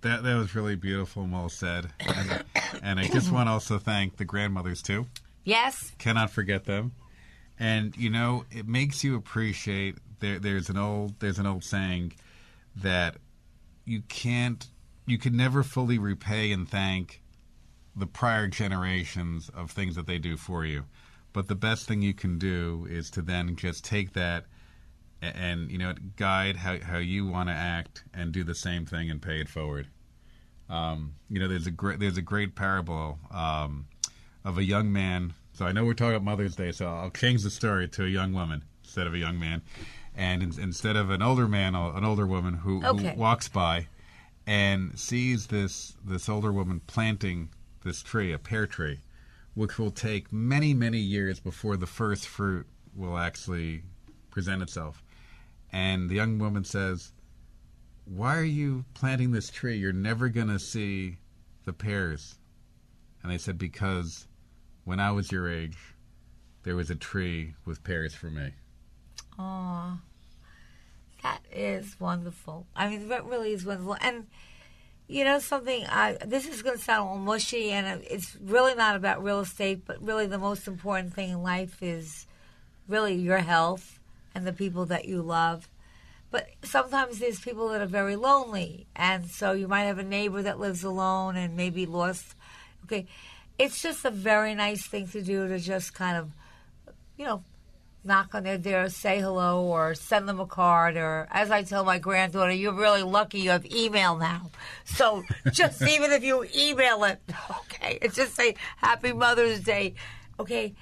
That 0.00 0.22
that 0.22 0.34
was 0.36 0.54
really 0.54 0.76
beautiful 0.76 1.24
and 1.24 1.32
well 1.32 1.48
said. 1.48 1.90
And, 2.00 2.44
and 2.82 3.00
I 3.00 3.08
just 3.08 3.32
want 3.32 3.48
to 3.48 3.52
also 3.52 3.78
thank 3.78 4.16
the 4.16 4.24
grandmothers 4.24 4.80
too. 4.80 5.06
Yes. 5.44 5.92
Cannot 5.98 6.30
forget 6.30 6.64
them. 6.64 6.92
And 7.58 7.96
you 7.96 8.10
know, 8.10 8.44
it 8.50 8.66
makes 8.68 9.02
you 9.02 9.16
appreciate 9.16 9.96
there 10.20 10.38
there's 10.38 10.70
an 10.70 10.76
old 10.76 11.18
there's 11.20 11.38
an 11.38 11.46
old 11.46 11.64
saying 11.64 12.12
that 12.76 13.16
you 13.84 14.02
can't 14.02 14.66
you 15.06 15.18
can 15.18 15.36
never 15.36 15.62
fully 15.62 15.98
repay 15.98 16.50
and 16.52 16.68
thank 16.68 17.22
the 17.94 18.06
prior 18.06 18.48
generations 18.48 19.50
of 19.50 19.70
things 19.70 19.94
that 19.96 20.06
they 20.06 20.18
do 20.18 20.36
for 20.36 20.64
you. 20.64 20.84
But 21.32 21.48
the 21.48 21.54
best 21.54 21.86
thing 21.86 22.00
you 22.00 22.14
can 22.14 22.38
do 22.38 22.86
is 22.88 23.10
to 23.10 23.22
then 23.22 23.56
just 23.56 23.84
take 23.84 24.14
that 24.14 24.46
and, 25.20 25.70
you 25.70 25.78
know 25.78 25.94
guide 26.16 26.56
how 26.56 26.78
how 26.80 26.98
you 26.98 27.26
want 27.26 27.48
to 27.48 27.54
act 27.54 28.04
and 28.12 28.32
do 28.32 28.44
the 28.44 28.54
same 28.54 28.84
thing 28.84 29.10
and 29.10 29.22
pay 29.22 29.40
it 29.40 29.48
forward. 29.48 29.88
Um, 30.68 31.14
you 31.28 31.38
know, 31.40 31.48
there's 31.48 31.66
a 31.66 31.70
great 31.70 32.00
there's 32.00 32.16
a 32.16 32.22
great 32.22 32.54
parable 32.54 33.18
um, 33.30 33.86
of 34.44 34.58
a 34.58 34.64
young 34.64 34.92
man. 34.92 35.34
So 35.52 35.66
I 35.66 35.72
know 35.72 35.84
we're 35.84 35.94
talking 35.94 36.16
about 36.16 36.24
Mother's 36.24 36.56
Day, 36.56 36.72
so 36.72 36.86
I'll 36.86 37.10
change 37.10 37.42
the 37.42 37.50
story 37.50 37.88
to 37.88 38.04
a 38.04 38.08
young 38.08 38.32
woman 38.32 38.64
instead 38.82 39.06
of 39.06 39.14
a 39.14 39.18
young 39.18 39.38
man, 39.38 39.62
and 40.14 40.42
in, 40.42 40.60
instead 40.60 40.96
of 40.96 41.10
an 41.10 41.22
older 41.22 41.48
man, 41.48 41.74
an 41.74 42.04
older 42.04 42.26
woman 42.26 42.54
who, 42.54 42.84
Okay. 42.84 43.14
who 43.14 43.20
walks 43.20 43.48
by 43.48 43.88
and 44.46 44.98
sees 44.98 45.46
this 45.48 45.96
this 46.04 46.28
older 46.28 46.52
woman 46.52 46.80
planting 46.86 47.48
this 47.82 48.02
tree, 48.02 48.32
a 48.32 48.38
pear 48.38 48.66
tree, 48.66 49.00
which 49.54 49.78
will 49.78 49.90
take 49.90 50.32
many 50.32 50.74
many 50.74 50.98
years 50.98 51.40
before 51.40 51.76
the 51.76 51.86
first 51.86 52.26
fruit 52.28 52.66
will 52.94 53.18
actually 53.18 53.82
present 54.30 54.62
itself. 54.62 55.02
And 55.72 56.08
the 56.08 56.14
young 56.14 56.38
woman 56.38 56.64
says, 56.64 57.12
"Why 58.04 58.36
are 58.36 58.44
you 58.44 58.84
planting 58.94 59.32
this 59.32 59.50
tree? 59.50 59.76
You're 59.76 59.92
never 59.92 60.28
going 60.28 60.48
to 60.48 60.58
see 60.58 61.18
the 61.64 61.72
pears." 61.72 62.38
And 63.22 63.32
they 63.32 63.38
said, 63.38 63.58
"Because 63.58 64.28
when 64.84 65.00
I 65.00 65.10
was 65.10 65.32
your 65.32 65.48
age, 65.48 65.78
there 66.62 66.76
was 66.76 66.90
a 66.90 66.94
tree 66.94 67.54
with 67.64 67.82
pears 67.82 68.14
for 68.14 68.30
me." 68.30 68.52
Aw, 69.38 69.98
that 71.22 71.40
is 71.52 71.98
wonderful. 71.98 72.66
I 72.76 72.88
mean, 72.88 73.08
that 73.08 73.24
really 73.24 73.52
is 73.52 73.64
wonderful. 73.64 73.96
And 74.00 74.26
you 75.08 75.24
know 75.24 75.38
something? 75.38 75.84
I, 75.86 76.16
this 76.24 76.46
is 76.46 76.62
going 76.62 76.76
to 76.78 76.82
sound 76.82 77.00
a 77.00 77.10
little 77.10 77.24
mushy, 77.24 77.70
and 77.70 78.02
it's 78.08 78.36
really 78.40 78.74
not 78.74 78.96
about 78.96 79.22
real 79.22 79.40
estate. 79.40 79.82
But 79.86 80.02
really, 80.02 80.26
the 80.26 80.38
most 80.38 80.66
important 80.66 81.14
thing 81.14 81.30
in 81.30 81.42
life 81.42 81.82
is 81.82 82.26
really 82.88 83.14
your 83.14 83.38
health 83.38 83.98
and 84.34 84.46
the 84.46 84.52
people 84.52 84.86
that 84.86 85.06
you 85.06 85.20
love. 85.22 85.68
But 86.30 86.48
sometimes 86.62 87.18
there's 87.18 87.38
people 87.38 87.68
that 87.68 87.80
are 87.80 87.86
very 87.86 88.16
lonely, 88.16 88.86
and 88.96 89.26
so 89.26 89.52
you 89.52 89.68
might 89.68 89.84
have 89.84 89.98
a 89.98 90.04
neighbor 90.04 90.42
that 90.42 90.58
lives 90.58 90.82
alone 90.82 91.36
and 91.36 91.56
maybe 91.56 91.86
lost. 91.86 92.34
Okay, 92.84 93.06
it's 93.58 93.80
just 93.80 94.04
a 94.04 94.10
very 94.10 94.54
nice 94.54 94.86
thing 94.86 95.06
to 95.08 95.22
do 95.22 95.46
to 95.46 95.58
just 95.58 95.94
kind 95.94 96.16
of, 96.16 96.30
you 97.16 97.24
know, 97.24 97.44
knock 98.04 98.34
on 98.34 98.44
their 98.44 98.58
door, 98.58 98.88
say 98.88 99.20
hello, 99.20 99.64
or 99.64 99.94
send 99.94 100.28
them 100.28 100.40
a 100.40 100.46
card. 100.46 100.96
Or 100.96 101.26
as 101.30 101.50
I 101.50 101.62
tell 101.62 101.84
my 101.84 101.98
granddaughter, 101.98 102.52
you're 102.52 102.72
really 102.72 103.02
lucky 103.02 103.40
you 103.40 103.50
have 103.50 103.66
email 103.66 104.16
now. 104.16 104.50
So 104.84 105.22
just 105.52 105.82
even 105.88 106.12
if 106.12 106.22
you 106.22 106.46
email 106.56 107.04
it, 107.04 107.20
okay, 107.50 107.98
it's 108.02 108.16
just 108.16 108.34
say 108.34 108.56
Happy 108.76 109.12
Mother's 109.12 109.60
Day, 109.60 109.94
okay. 110.38 110.74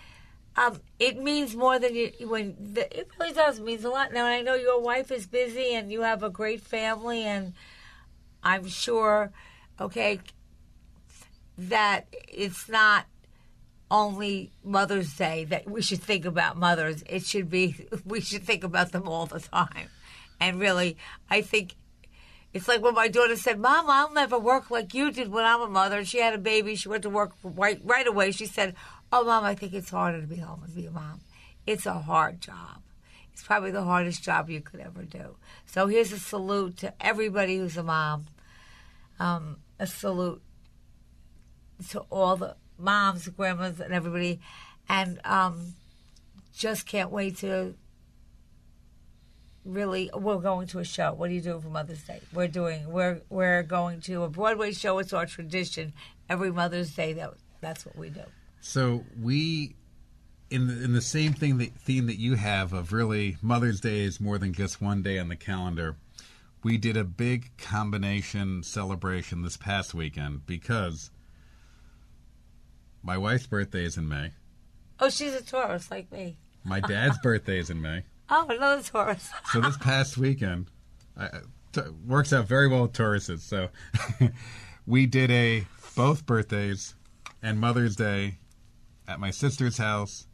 Um, 0.54 0.80
it 0.98 1.16
means 1.16 1.56
more 1.56 1.78
than 1.78 1.94
you 1.94 2.12
when 2.28 2.54
the, 2.74 2.82
it 2.94 3.08
really 3.18 3.32
does 3.32 3.58
it 3.58 3.64
means 3.64 3.84
a 3.84 3.88
lot. 3.88 4.12
Now 4.12 4.26
I 4.26 4.42
know 4.42 4.54
your 4.54 4.82
wife 4.82 5.10
is 5.10 5.26
busy 5.26 5.74
and 5.74 5.90
you 5.90 6.02
have 6.02 6.22
a 6.22 6.28
great 6.28 6.60
family, 6.60 7.22
and 7.22 7.54
I'm 8.42 8.68
sure, 8.68 9.32
okay, 9.80 10.20
that 11.56 12.06
it's 12.28 12.68
not 12.68 13.06
only 13.92 14.50
Mother's 14.64 15.14
Day 15.14 15.44
that 15.44 15.70
we 15.70 15.82
should 15.82 16.02
think 16.02 16.24
about 16.24 16.56
mothers. 16.56 17.04
It 17.06 17.24
should 17.24 17.50
be 17.50 17.86
we 18.04 18.20
should 18.20 18.42
think 18.42 18.64
about 18.64 18.90
them 18.90 19.06
all 19.06 19.26
the 19.26 19.38
time. 19.38 19.88
And 20.40 20.58
really, 20.58 20.96
I 21.30 21.42
think 21.42 21.76
it's 22.52 22.66
like 22.66 22.82
when 22.82 22.94
my 22.94 23.08
daughter 23.08 23.36
said, 23.36 23.60
"Mom, 23.60 23.88
I'll 23.88 24.12
never 24.12 24.38
work 24.38 24.70
like 24.70 24.94
you 24.94 25.12
did 25.12 25.28
when 25.28 25.44
I'm 25.44 25.60
a 25.60 25.68
mother." 25.68 26.04
She 26.04 26.18
had 26.18 26.34
a 26.34 26.38
baby. 26.38 26.74
She 26.74 26.88
went 26.88 27.02
to 27.02 27.10
work 27.10 27.32
right 27.44 27.80
right 27.84 28.06
away. 28.06 28.32
She 28.32 28.46
said, 28.46 28.74
"Oh, 29.12 29.24
Mom, 29.24 29.44
I 29.44 29.54
think 29.54 29.74
it's 29.74 29.90
harder 29.90 30.22
to 30.22 30.26
be 30.26 30.36
home 30.36 30.62
and 30.64 30.74
be 30.74 30.86
a 30.86 30.90
mom. 30.90 31.20
It's 31.66 31.86
a 31.86 31.92
hard 31.92 32.40
job. 32.40 32.82
It's 33.32 33.42
probably 33.42 33.70
the 33.70 33.84
hardest 33.84 34.24
job 34.24 34.48
you 34.48 34.62
could 34.62 34.80
ever 34.80 35.02
do." 35.02 35.36
So 35.66 35.86
here's 35.86 36.12
a 36.12 36.18
salute 36.18 36.78
to 36.78 36.94
everybody 36.98 37.58
who's 37.58 37.76
a 37.76 37.82
mom. 37.82 38.26
Um, 39.20 39.58
a 39.78 39.86
salute 39.86 40.42
to 41.90 42.00
all 42.10 42.36
the 42.36 42.56
moms, 42.78 43.28
grandmas, 43.28 43.80
and 43.80 43.92
everybody, 43.92 44.40
and 44.88 45.20
um, 45.24 45.74
just 46.54 46.86
can't 46.86 47.10
wait 47.10 47.38
to 47.38 47.74
really. 49.64 50.10
We're 50.14 50.38
going 50.38 50.66
to 50.68 50.78
a 50.80 50.84
show. 50.84 51.12
What 51.12 51.30
are 51.30 51.32
you 51.32 51.40
doing 51.40 51.60
for 51.60 51.68
Mother's 51.68 52.02
Day? 52.02 52.20
We're 52.32 52.48
doing. 52.48 52.90
We're 52.90 53.20
we're 53.28 53.62
going 53.62 54.00
to 54.02 54.24
a 54.24 54.28
Broadway 54.28 54.72
show. 54.72 54.98
It's 54.98 55.12
our 55.12 55.26
tradition 55.26 55.92
every 56.28 56.50
Mother's 56.50 56.94
Day. 56.94 57.12
That 57.12 57.34
that's 57.60 57.86
what 57.86 57.96
we 57.96 58.10
do. 58.10 58.22
So 58.60 59.04
we, 59.20 59.74
in 60.50 60.68
the, 60.68 60.84
in 60.84 60.92
the 60.92 61.00
same 61.00 61.32
thing 61.32 61.58
that 61.58 61.74
theme 61.74 62.06
that 62.06 62.18
you 62.18 62.34
have 62.34 62.72
of 62.72 62.92
really 62.92 63.36
Mother's 63.42 63.80
Day 63.80 64.00
is 64.00 64.20
more 64.20 64.38
than 64.38 64.52
just 64.52 64.80
one 64.80 65.02
day 65.02 65.18
on 65.18 65.28
the 65.28 65.36
calendar. 65.36 65.96
We 66.62 66.78
did 66.78 66.96
a 66.96 67.02
big 67.02 67.56
combination 67.58 68.62
celebration 68.62 69.42
this 69.42 69.56
past 69.56 69.94
weekend 69.94 70.46
because 70.46 71.10
my 73.02 73.18
wife's 73.18 73.46
birthday 73.46 73.84
is 73.84 73.96
in 73.96 74.08
May. 74.08 74.30
Oh, 75.00 75.08
she's 75.10 75.34
a 75.34 75.42
Taurus 75.42 75.90
like 75.90 76.10
me. 76.12 76.36
My 76.64 76.80
dad's 76.88 77.18
birthday 77.18 77.58
is 77.58 77.70
in 77.70 77.80
May. 77.80 78.04
Oh, 78.30 78.46
another 78.48 78.82
Taurus. 78.82 79.30
So 79.52 79.60
this 79.60 79.76
past 79.76 80.16
weekend, 80.16 80.66
I, 81.18 81.28
t- 81.72 81.80
works 82.06 82.32
out 82.32 82.46
very 82.46 82.68
well 82.68 82.82
with 82.82 82.92
Tauruses. 82.92 83.40
So 83.40 83.68
we 84.86 85.06
did 85.06 85.30
a 85.30 85.66
both 85.96 86.24
birthdays 86.26 86.94
and 87.42 87.58
Mother's 87.60 87.96
Day 87.96 88.38
at 89.08 89.18
my 89.20 89.30
sister's 89.30 89.76
house, 89.78 90.26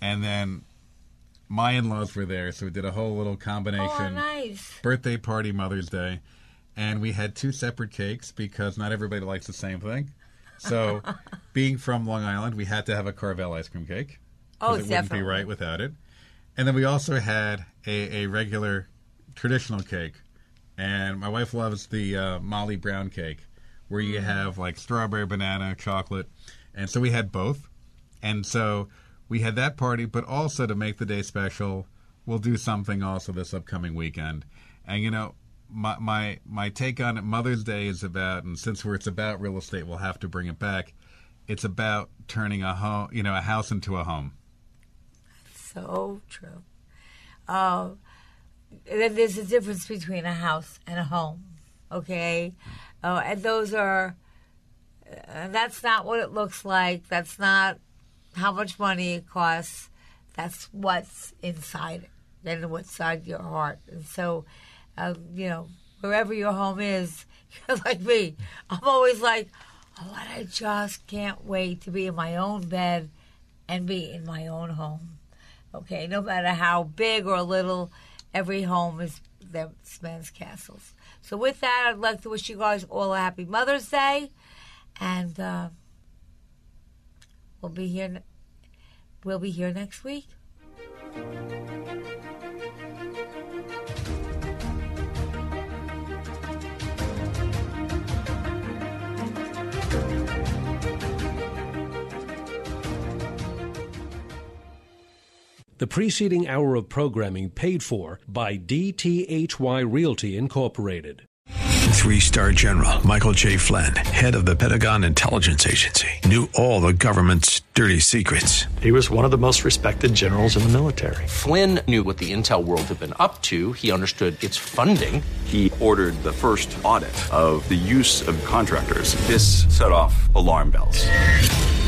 and 0.00 0.22
then 0.22 0.62
my 1.48 1.72
in-laws 1.72 2.14
were 2.14 2.24
there, 2.24 2.52
so 2.52 2.66
we 2.66 2.70
did 2.70 2.84
a 2.84 2.92
whole 2.92 3.16
little 3.16 3.36
combination 3.36 3.88
Oh, 3.90 4.08
nice. 4.10 4.72
birthday 4.82 5.16
party, 5.16 5.52
Mother's 5.52 5.88
Day, 5.88 6.20
and 6.76 7.00
we 7.00 7.12
had 7.12 7.34
two 7.34 7.52
separate 7.52 7.90
cakes 7.90 8.30
because 8.32 8.78
not 8.78 8.92
everybody 8.92 9.24
likes 9.24 9.46
the 9.46 9.52
same 9.52 9.80
thing. 9.80 10.12
So, 10.58 11.02
being 11.52 11.78
from 11.78 12.06
Long 12.06 12.22
Island, 12.22 12.54
we 12.54 12.64
had 12.64 12.86
to 12.86 12.96
have 12.96 13.06
a 13.06 13.12
Carvel 13.12 13.52
ice 13.52 13.68
cream 13.68 13.86
cake. 13.86 14.18
Oh, 14.60 14.74
it 14.74 14.82
wouldn't 14.82 15.10
be 15.10 15.22
right 15.22 15.46
without 15.46 15.80
it. 15.80 15.92
And 16.56 16.66
then 16.66 16.74
we 16.74 16.84
also 16.84 17.18
had 17.18 17.66
a, 17.86 18.24
a 18.24 18.26
regular 18.26 18.88
traditional 19.34 19.80
cake. 19.80 20.14
And 20.76 21.20
my 21.20 21.28
wife 21.28 21.54
loves 21.54 21.86
the 21.86 22.16
uh, 22.16 22.40
Molly 22.40 22.76
Brown 22.76 23.10
cake, 23.10 23.44
where 23.88 24.00
you 24.00 24.20
have 24.20 24.58
like 24.58 24.76
strawberry, 24.76 25.26
banana, 25.26 25.74
chocolate. 25.76 26.28
And 26.74 26.88
so 26.88 27.00
we 27.00 27.10
had 27.10 27.30
both. 27.30 27.68
And 28.22 28.44
so 28.46 28.88
we 29.28 29.40
had 29.40 29.56
that 29.56 29.76
party, 29.76 30.04
but 30.04 30.24
also 30.24 30.66
to 30.66 30.74
make 30.74 30.98
the 30.98 31.06
day 31.06 31.22
special, 31.22 31.86
we'll 32.26 32.38
do 32.38 32.56
something 32.56 33.02
also 33.02 33.32
this 33.32 33.54
upcoming 33.54 33.94
weekend. 33.94 34.44
And 34.86 35.02
you 35.02 35.10
know, 35.10 35.34
my 35.74 35.98
my 35.98 36.38
my 36.46 36.68
take 36.68 37.00
on 37.00 37.18
it, 37.18 37.22
Mother's 37.22 37.64
Day 37.64 37.86
is 37.86 38.02
about, 38.02 38.44
and 38.44 38.58
since 38.58 38.84
we're 38.84 38.94
it's 38.94 39.06
about 39.06 39.40
real 39.40 39.58
estate, 39.58 39.86
we'll 39.86 39.98
have 39.98 40.18
to 40.20 40.28
bring 40.28 40.46
it 40.46 40.58
back. 40.58 40.94
It's 41.46 41.64
about 41.64 42.10
turning 42.28 42.62
a 42.62 42.74
home, 42.74 43.10
you 43.12 43.22
know, 43.22 43.36
a 43.36 43.40
house 43.40 43.70
into 43.70 43.96
a 43.96 44.04
home. 44.04 44.32
So 45.54 46.20
true. 46.28 46.62
Uh, 47.46 47.90
there's 48.86 49.36
a 49.36 49.44
difference 49.44 49.86
between 49.86 50.24
a 50.24 50.32
house 50.32 50.78
and 50.86 50.98
a 50.98 51.04
home, 51.04 51.44
okay? 51.92 52.54
Uh, 53.02 53.22
and 53.24 53.42
those 53.42 53.74
are, 53.74 54.16
uh, 55.06 55.48
that's 55.48 55.82
not 55.82 56.06
what 56.06 56.20
it 56.20 56.32
looks 56.32 56.64
like. 56.64 57.08
That's 57.08 57.38
not 57.38 57.78
how 58.34 58.52
much 58.52 58.78
money 58.78 59.14
it 59.14 59.28
costs. 59.28 59.90
That's 60.34 60.68
what's 60.72 61.34
inside 61.42 62.04
it 62.04 62.10
and 62.44 62.70
what's 62.70 62.88
inside 62.88 63.26
your 63.26 63.42
heart. 63.42 63.78
And 63.90 64.04
so, 64.04 64.46
uh, 64.96 65.14
you 65.34 65.48
know, 65.48 65.68
wherever 66.00 66.32
your 66.34 66.52
home 66.52 66.80
is, 66.80 67.24
you're 67.68 67.78
like 67.78 68.00
me. 68.00 68.36
I'm 68.70 68.82
always 68.82 69.20
like, 69.20 69.48
oh, 70.00 70.12
I 70.14 70.46
just 70.50 71.06
can't 71.06 71.44
wait 71.44 71.82
to 71.82 71.90
be 71.90 72.06
in 72.06 72.14
my 72.14 72.36
own 72.36 72.68
bed 72.68 73.10
and 73.68 73.86
be 73.86 74.10
in 74.10 74.24
my 74.24 74.46
own 74.46 74.70
home. 74.70 75.18
Okay, 75.74 76.06
no 76.06 76.22
matter 76.22 76.48
how 76.48 76.84
big 76.84 77.26
or 77.26 77.42
little, 77.42 77.90
every 78.32 78.62
home 78.62 79.00
is 79.00 79.20
their 79.40 79.70
man's 80.02 80.30
castles. 80.30 80.92
So 81.20 81.36
with 81.36 81.60
that, 81.60 81.86
I'd 81.88 81.98
like 81.98 82.22
to 82.22 82.28
wish 82.28 82.48
you 82.48 82.58
guys 82.58 82.84
all 82.84 83.14
a 83.14 83.18
happy 83.18 83.44
Mother's 83.44 83.88
Day, 83.88 84.30
and 85.00 85.38
uh, 85.40 85.68
we'll 87.60 87.72
be 87.72 87.88
here. 87.88 88.22
We'll 89.24 89.38
be 89.38 89.50
here 89.50 89.72
next 89.72 90.04
week. 90.04 90.26
The 105.78 105.88
preceding 105.88 106.46
hour 106.46 106.76
of 106.76 106.88
programming 106.88 107.50
paid 107.50 107.82
for 107.82 108.20
by 108.28 108.56
DTHY 108.56 109.84
Realty 109.90 110.36
Incorporated. 110.36 111.26
Three 111.48 112.20
star 112.20 112.52
general 112.52 113.04
Michael 113.04 113.32
J. 113.32 113.56
Flynn, 113.56 113.96
head 113.96 114.36
of 114.36 114.46
the 114.46 114.54
Pentagon 114.54 115.02
Intelligence 115.02 115.66
Agency, 115.66 116.08
knew 116.26 116.48
all 116.54 116.80
the 116.80 116.92
government's 116.92 117.62
dirty 117.74 117.98
secrets. 117.98 118.66
He 118.80 118.92
was 118.92 119.10
one 119.10 119.24
of 119.24 119.32
the 119.32 119.38
most 119.38 119.64
respected 119.64 120.14
generals 120.14 120.56
in 120.56 120.62
the 120.62 120.68
military. 120.68 121.26
Flynn 121.26 121.80
knew 121.88 122.04
what 122.04 122.18
the 122.18 122.32
intel 122.32 122.62
world 122.62 122.82
had 122.82 123.00
been 123.00 123.14
up 123.18 123.42
to. 123.42 123.72
He 123.72 123.90
understood 123.90 124.42
its 124.44 124.56
funding. 124.56 125.22
He 125.44 125.72
ordered 125.80 126.14
the 126.22 126.32
first 126.32 126.76
audit 126.84 127.32
of 127.32 127.68
the 127.68 127.74
use 127.74 128.26
of 128.28 128.42
contractors. 128.44 129.14
This 129.26 129.64
set 129.76 129.90
off 129.90 130.32
alarm 130.36 130.70
bells. 130.70 131.08